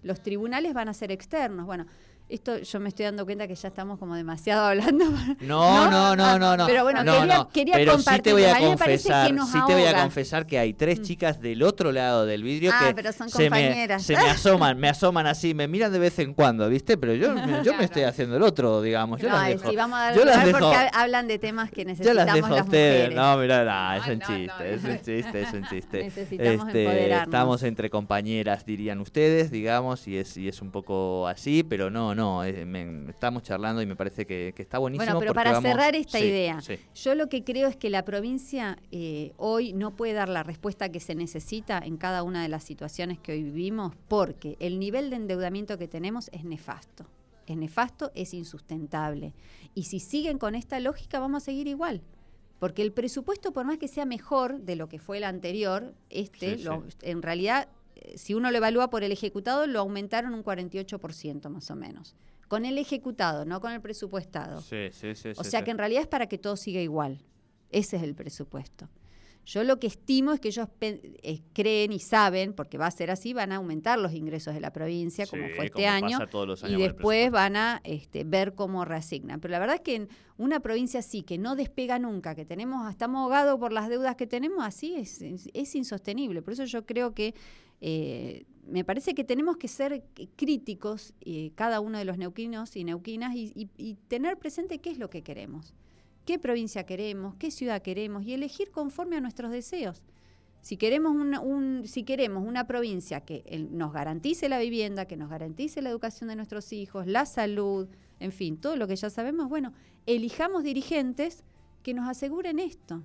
los 0.02 0.20
tribunales 0.22 0.74
van 0.74 0.88
a 0.88 0.94
ser 0.94 1.12
externos. 1.12 1.66
Bueno, 1.66 1.86
esto 2.28 2.58
yo 2.58 2.80
me 2.80 2.88
estoy 2.90 3.04
dando 3.06 3.24
cuenta 3.24 3.46
que 3.48 3.54
ya 3.54 3.68
estamos 3.68 3.98
como 3.98 4.14
demasiado 4.14 4.66
hablando. 4.66 5.04
No, 5.40 5.90
no, 5.90 6.14
no, 6.16 6.38
no, 6.38 6.56
no. 6.56 6.66
Pero 6.66 6.82
bueno, 6.84 7.02
no, 7.04 7.20
quería, 7.20 7.36
no. 7.36 7.48
quería 7.50 7.74
Pero 7.74 7.92
sí 7.92 7.96
compartir. 7.98 8.22
te 8.22 8.32
voy 8.32 8.44
a 8.44 8.58
confesar, 8.58 9.32
que 9.34 9.40
sí 9.42 9.58
te 9.66 9.74
voy 9.74 9.84
a 9.84 9.94
confesar 10.02 10.46
que 10.46 10.58
hay 10.58 10.74
tres 10.74 11.00
Mm. 11.00 11.02
chicas 11.02 11.40
del 11.40 11.62
otro 11.62 11.92
lado 11.92 12.26
del 12.26 12.42
vidrio 12.42 12.70
Ah, 12.74 12.86
que 12.88 12.94
pero 12.94 13.12
son 13.12 13.28
se 13.30 13.38
me, 13.50 13.60
compañeras. 13.62 14.02
se 14.02 14.14
me 14.16 14.22
asoman, 14.30 14.78
me 14.78 14.88
asoman 14.88 15.26
así, 15.26 15.54
me 15.54 15.68
miran 15.68 15.92
de 15.92 15.98
vez 15.98 16.18
en 16.18 16.34
cuando, 16.34 16.68
¿viste? 16.68 16.96
Pero 16.98 17.14
yo, 17.14 17.34
yo 17.62 17.74
me 17.74 17.84
estoy 17.84 18.02
haciendo 18.02 18.36
el 18.36 18.42
otro, 18.42 18.82
digamos. 18.82 19.20
Yo 19.20 19.28
No, 19.28 19.36
las 19.36 19.48
dejo. 19.48 19.70
sí, 19.70 19.76
vamos 19.76 19.98
a 19.98 20.02
dar 20.02 20.14
yo 20.16 20.24
las 20.24 20.44
dejo- 20.44 20.58
porque 20.58 20.76
ha- 20.76 20.88
hablan 21.00 21.28
de 21.28 21.38
temas 21.38 21.70
que 21.70 21.82
Yo 21.82 21.88
necesitamos 21.88 22.16
las 22.26 22.34
dejo 22.34 22.54
a 22.54 22.62
ustedes. 22.62 23.14
No, 23.14 23.36
mira, 23.38 23.64
no, 23.64 24.02
es 24.02 24.08
un 24.08 24.20
chiste, 24.20 24.74
es 24.74 24.84
un 24.84 24.96
chiste, 25.00 25.40
es 25.42 25.52
un 25.54 25.64
chiste. 25.68 26.04
Necesitamos 26.04 26.66
Este, 26.66 26.84
empoderarnos. 26.84 27.26
estamos 27.28 27.62
entre 27.62 27.90
compañeras, 27.90 28.64
dirían 28.66 29.00
ustedes, 29.00 29.50
digamos, 29.50 30.06
y 30.08 30.16
es, 30.18 30.36
y 30.36 30.48
es 30.48 30.60
un 30.62 30.70
poco 30.70 31.26
así, 31.28 31.62
pero 31.62 31.90
no, 31.90 32.14
no, 32.18 32.44
eh, 32.44 32.66
me- 32.66 33.08
estamos 33.10 33.42
charlando 33.42 33.80
y 33.80 33.86
me 33.86 33.96
parece 33.96 34.26
que, 34.26 34.52
que 34.54 34.60
está 34.62 34.76
buenísimo. 34.78 35.06
Bueno, 35.06 35.20
pero 35.20 35.32
para 35.32 35.52
vamos- 35.52 35.70
cerrar 35.70 35.94
esta 35.96 36.18
sí, 36.18 36.24
idea, 36.26 36.60
sí. 36.60 36.74
yo 36.94 37.14
lo 37.14 37.28
que 37.28 37.44
creo 37.44 37.68
es 37.68 37.76
que 37.76 37.88
la 37.88 38.04
provincia 38.04 38.76
eh, 38.90 39.32
hoy 39.38 39.72
no 39.72 39.96
puede 39.96 40.12
dar 40.12 40.28
la 40.28 40.42
respuesta 40.42 40.90
que 40.90 41.00
se 41.00 41.14
necesita 41.14 41.78
en 41.78 41.96
cada 41.96 42.22
una 42.22 42.42
de 42.42 42.48
las 42.48 42.64
situaciones 42.64 43.18
que 43.18 43.32
hoy 43.32 43.42
vivimos 43.44 43.94
porque 44.08 44.56
el 44.60 44.78
nivel 44.78 45.08
de 45.10 45.16
endeudamiento 45.16 45.78
que 45.78 45.88
tenemos 45.88 46.28
es 46.32 46.44
nefasto. 46.44 47.06
Es 47.46 47.56
nefasto, 47.56 48.10
es 48.14 48.34
insustentable. 48.34 49.32
Y 49.74 49.84
si 49.84 50.00
siguen 50.00 50.38
con 50.38 50.54
esta 50.54 50.78
lógica 50.80 51.18
vamos 51.18 51.42
a 51.42 51.46
seguir 51.46 51.66
igual. 51.66 52.02
Porque 52.58 52.82
el 52.82 52.90
presupuesto, 52.92 53.52
por 53.52 53.64
más 53.64 53.78
que 53.78 53.86
sea 53.86 54.04
mejor 54.04 54.60
de 54.60 54.74
lo 54.74 54.88
que 54.88 54.98
fue 54.98 55.18
el 55.18 55.24
anterior, 55.24 55.94
este, 56.10 56.56
Sí, 56.56 56.64
lo- 56.64 56.82
en 57.02 57.22
realidad, 57.22 57.68
si 58.16 58.34
uno 58.34 58.50
lo 58.50 58.56
evalúa 58.56 58.90
por 58.90 59.02
el 59.02 59.12
ejecutado, 59.12 59.66
lo 59.66 59.80
aumentaron 59.80 60.34
un 60.34 60.44
48% 60.44 61.48
más 61.48 61.70
o 61.70 61.76
menos. 61.76 62.16
Con 62.48 62.64
el 62.64 62.78
ejecutado, 62.78 63.44
no 63.44 63.60
con 63.60 63.72
el 63.72 63.80
presupuestado. 63.80 64.60
Sí, 64.62 64.88
sí, 64.90 65.14
sí, 65.14 65.30
O 65.36 65.44
sí, 65.44 65.50
sea 65.50 65.60
sí. 65.60 65.64
que 65.64 65.70
en 65.70 65.78
realidad 65.78 66.02
es 66.02 66.08
para 66.08 66.26
que 66.26 66.38
todo 66.38 66.56
siga 66.56 66.80
igual. 66.80 67.18
Ese 67.70 67.96
es 67.96 68.02
el 68.02 68.14
presupuesto. 68.14 68.88
Yo 69.48 69.64
lo 69.64 69.80
que 69.80 69.86
estimo 69.86 70.34
es 70.34 70.40
que 70.40 70.48
ellos 70.48 70.68
eh, 70.82 71.40
creen 71.54 71.90
y 71.90 72.00
saben, 72.00 72.52
porque 72.52 72.76
va 72.76 72.86
a 72.86 72.90
ser 72.90 73.10
así, 73.10 73.32
van 73.32 73.50
a 73.50 73.56
aumentar 73.56 73.98
los 73.98 74.12
ingresos 74.12 74.52
de 74.52 74.60
la 74.60 74.74
provincia, 74.74 75.26
como 75.26 75.48
fue 75.56 75.66
este 75.66 75.84
como 75.84 75.88
año, 75.88 76.18
y 76.68 76.76
después 76.76 77.30
van 77.30 77.56
a 77.56 77.80
este, 77.82 78.24
ver 78.24 78.54
cómo 78.54 78.84
reasignan. 78.84 79.40
Pero 79.40 79.52
la 79.52 79.58
verdad 79.58 79.76
es 79.76 79.80
que 79.80 79.94
en 79.94 80.08
una 80.36 80.60
provincia 80.60 81.00
así, 81.00 81.22
que 81.22 81.38
no 81.38 81.56
despega 81.56 81.98
nunca, 81.98 82.34
que 82.34 82.44
tenemos, 82.44 82.90
estamos 82.90 83.22
ahogados 83.22 83.58
por 83.58 83.72
las 83.72 83.88
deudas 83.88 84.16
que 84.16 84.26
tenemos, 84.26 84.62
así 84.62 84.96
es, 84.96 85.22
es, 85.22 85.48
es 85.54 85.74
insostenible. 85.74 86.42
Por 86.42 86.52
eso 86.52 86.66
yo 86.66 86.84
creo 86.84 87.14
que 87.14 87.34
eh, 87.80 88.44
me 88.66 88.84
parece 88.84 89.14
que 89.14 89.24
tenemos 89.24 89.56
que 89.56 89.68
ser 89.68 90.04
críticos, 90.36 91.14
eh, 91.22 91.52
cada 91.54 91.80
uno 91.80 91.98
de 91.98 92.04
los 92.04 92.18
neuquinos 92.18 92.76
y 92.76 92.84
neuquinas, 92.84 93.34
y, 93.34 93.96
tener 94.08 94.38
presente 94.38 94.78
qué 94.80 94.90
es 94.90 94.98
lo 94.98 95.08
que 95.10 95.22
queremos, 95.22 95.74
qué 96.26 96.38
provincia 96.38 96.84
queremos, 96.84 97.34
qué 97.36 97.50
ciudad 97.50 97.80
queremos, 97.80 98.24
y 98.24 98.34
elegir 98.34 98.70
conforme 98.70 99.16
a 99.16 99.20
nuestros 99.20 99.50
deseos. 99.50 100.02
Si 100.60 100.76
queremos 100.76 101.14
una, 101.16 102.66
provincia 102.66 103.20
que 103.22 103.66
nos 103.70 103.92
garantice 103.92 104.48
la 104.48 104.58
vivienda, 104.58 105.06
que 105.06 105.16
nos 105.16 105.30
garantice 105.30 105.80
la 105.80 105.88
educación 105.88 106.28
de 106.28 106.36
nuestros 106.36 106.72
hijos, 106.72 107.06
la 107.06 107.24
salud, 107.24 107.88
en 108.20 108.32
fin, 108.32 108.58
todo 108.58 108.76
lo 108.76 108.86
que 108.86 108.96
ya 108.96 109.08
sabemos, 109.08 109.48
bueno, 109.48 109.72
elijamos 110.06 110.64
dirigentes 110.64 111.44
que 111.82 111.94
nos 111.94 112.08
aseguren 112.08 112.58
esto. 112.58 113.02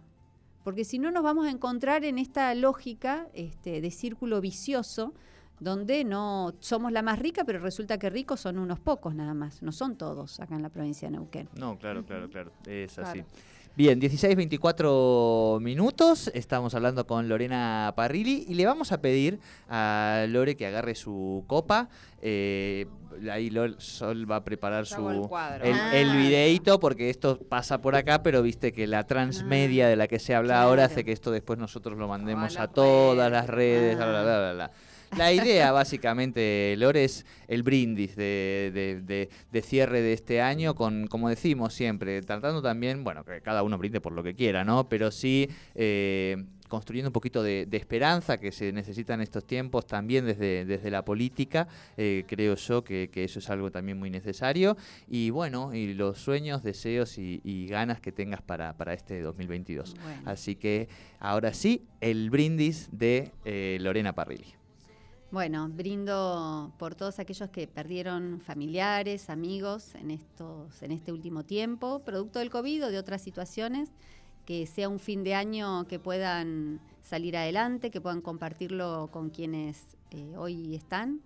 Porque 0.64 0.86
si 0.86 1.00
no 1.00 1.12
nos 1.12 1.24
vamos 1.24 1.46
a 1.46 1.52
encontrar 1.52 2.06
en 2.06 2.18
esta 2.18 2.54
lógica 2.56 3.28
este, 3.34 3.82
de 3.82 3.92
círculo 3.92 4.40
vicioso, 4.42 5.14
donde 5.60 6.04
no 6.04 6.54
somos 6.60 6.92
la 6.92 7.02
más 7.02 7.20
rica, 7.20 7.44
pero 7.46 7.60
resulta 7.60 7.98
que 7.98 8.10
ricos 8.10 8.42
son 8.42 8.58
unos 8.58 8.80
pocos 8.80 9.16
nada 9.16 9.34
más, 9.34 9.62
no 9.62 9.72
son 9.72 9.98
todos 9.98 10.40
acá 10.40 10.56
en 10.56 10.62
la 10.62 10.70
provincia 10.70 11.08
de 11.08 11.14
Neuquén. 11.14 11.50
No, 11.58 11.78
claro, 11.78 12.04
claro, 12.06 12.30
claro. 12.30 12.52
Es 12.66 12.98
así. 13.00 13.22
Claro. 13.22 13.28
Bien, 13.76 14.00
16, 14.00 14.36
24 14.36 15.58
minutos. 15.60 16.30
Estamos 16.36 16.76
hablando 16.76 17.08
con 17.08 17.28
Lorena 17.28 17.92
Parrilli 17.96 18.46
y 18.48 18.54
le 18.54 18.68
vamos 18.68 18.92
a 18.92 19.02
pedir 19.02 19.40
a 19.68 20.26
Lore 20.30 20.56
que 20.56 20.68
agarre 20.68 20.94
su 20.94 21.44
copa. 21.48 21.90
Eh, 22.22 22.86
ahí 23.32 23.50
Lol- 23.50 23.80
Sol 23.80 24.30
va 24.30 24.36
a 24.38 24.44
preparar 24.44 24.86
su, 24.86 25.10
el 25.10 25.74
Ah. 25.74 25.92
el 25.98 26.16
videíto 26.18 26.80
porque 26.80 27.10
esto 27.10 27.40
pasa 27.40 27.82
por 27.82 27.96
acá, 27.96 28.22
pero 28.22 28.44
viste 28.44 28.74
que 28.74 28.86
la 28.86 29.08
transmedia 29.08 29.88
de 29.88 29.96
la 29.96 30.08
que 30.08 30.20
se 30.20 30.36
habla 30.36 30.62
ahora 30.62 30.86
hace 30.86 31.04
que 31.04 31.12
esto 31.12 31.32
después 31.32 31.58
nosotros 31.58 31.98
lo 31.98 32.08
mandemos 32.08 32.60
a 32.60 32.68
todas 32.68 33.32
las 33.32 33.48
redes. 33.48 33.98
bla, 33.98 34.06
Ah. 34.06 34.10
bla, 34.24 34.24
bla, 34.24 34.54
bla. 34.54 34.72
La 35.18 35.32
idea, 35.32 35.72
básicamente, 35.72 36.76
Lore, 36.78 37.04
es 37.04 37.26
el 37.48 37.64
brindis 37.64 38.16
de, 38.16 38.72
de- 38.74 39.02
de- 39.02 39.30
de 39.52 39.62
cierre 39.62 40.02
de 40.02 40.14
este 40.14 40.42
año, 40.42 40.76
con, 40.76 41.08
como 41.08 41.30
decimos 41.30 41.74
siempre, 41.74 42.22
tratando 42.22 42.62
también, 42.62 43.04
bueno, 43.04 43.24
que 43.24 43.42
cada 43.42 43.64
uno 43.64 43.78
brinde 43.78 44.02
por 44.02 44.14
lo 44.14 44.24
que 44.24 44.34
quiera, 44.34 44.64
¿no? 44.64 44.90
Pero 44.90 45.12
sí 45.12 45.48
eh, 45.76 46.44
construyendo 46.68 47.10
un 47.10 47.14
poquito 47.14 47.44
de, 47.44 47.68
de 47.68 47.78
esperanza 47.78 48.40
que 48.40 48.52
se 48.52 48.72
necesita 48.72 49.14
en 49.14 49.22
estos 49.22 49.46
tiempos, 49.46 49.86
también 49.86 50.26
desde, 50.26 50.66
desde 50.66 50.90
la 50.90 51.06
política, 51.06 51.68
eh, 51.98 52.24
creo 52.28 52.56
yo 52.56 52.84
que, 52.84 53.10
que 53.12 53.24
eso 53.26 53.38
es 53.40 53.50
algo 53.52 53.70
también 53.70 54.00
muy 54.00 54.10
necesario. 54.10 54.76
Y 55.08 55.30
bueno, 55.30 55.74
y 55.76 55.94
los 55.94 56.18
sueños, 56.18 56.64
deseos 56.64 57.20
y, 57.20 57.40
y 57.44 57.68
ganas 57.68 58.02
que 58.02 58.12
tengas 58.12 58.42
para, 58.42 58.76
para 58.76 58.94
este 58.96 59.22
2022. 59.22 59.94
Bueno. 60.02 60.22
Así 60.26 60.56
que 60.56 60.88
ahora 61.20 61.54
sí, 61.54 61.84
el 62.02 62.32
brindis 62.32 62.90
de 62.92 63.32
eh, 63.46 63.78
Lorena 63.80 64.14
Parrilli. 64.16 64.56
Bueno, 65.34 65.68
brindo 65.68 66.72
por 66.78 66.94
todos 66.94 67.18
aquellos 67.18 67.50
que 67.50 67.66
perdieron 67.66 68.40
familiares, 68.40 69.32
amigos 69.32 69.96
en 69.96 70.12
estos, 70.12 70.84
en 70.84 70.92
este 70.92 71.12
último 71.12 71.44
tiempo, 71.44 72.04
producto 72.06 72.38
del 72.38 72.52
COVID 72.52 72.86
o 72.86 72.92
de 72.92 73.00
otras 73.00 73.24
situaciones, 73.24 73.90
que 74.46 74.68
sea 74.68 74.90
un 74.90 75.00
fin 75.00 75.24
de 75.24 75.34
año 75.34 75.88
que 75.88 75.98
puedan 75.98 76.80
salir 77.02 77.36
adelante, 77.36 77.90
que 77.90 78.00
puedan 78.00 78.22
compartirlo 78.22 79.10
con 79.12 79.32
quienes 79.32 79.88
eh, 80.12 80.36
hoy 80.38 80.76
están. 80.76 81.20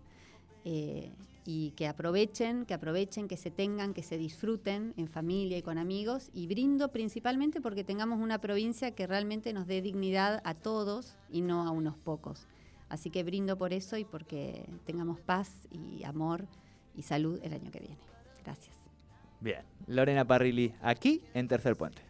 eh, 0.63 1.11
y 1.43 1.71
que 1.71 1.87
aprovechen, 1.87 2.65
que 2.65 2.73
aprovechen, 2.73 3.27
que 3.27 3.37
se 3.37 3.51
tengan, 3.51 3.93
que 3.93 4.03
se 4.03 4.17
disfruten 4.17 4.93
en 4.97 5.07
familia 5.07 5.57
y 5.57 5.61
con 5.61 5.77
amigos. 5.77 6.29
Y 6.33 6.47
brindo 6.47 6.91
principalmente 6.93 7.59
porque 7.61 7.83
tengamos 7.85 8.19
una 8.21 8.39
provincia 8.39 8.91
que 8.91 9.07
realmente 9.07 9.51
nos 9.53 9.67
dé 9.67 9.81
dignidad 9.81 10.41
a 10.45 10.53
todos 10.53 11.15
y 11.29 11.41
no 11.41 11.63
a 11.63 11.71
unos 11.71 11.97
pocos. 11.97 12.47
Así 12.89 13.09
que 13.09 13.23
brindo 13.23 13.57
por 13.57 13.73
eso 13.73 13.97
y 13.97 14.05
porque 14.05 14.65
tengamos 14.85 15.19
paz 15.19 15.67
y 15.71 16.03
amor 16.03 16.47
y 16.95 17.01
salud 17.01 17.39
el 17.43 17.53
año 17.53 17.71
que 17.71 17.79
viene. 17.79 17.97
Gracias. 18.43 18.75
Bien, 19.39 19.61
Lorena 19.87 20.25
Parrilli, 20.25 20.73
aquí 20.81 21.21
en 21.33 21.47
Tercer 21.47 21.75
Puente. 21.75 22.06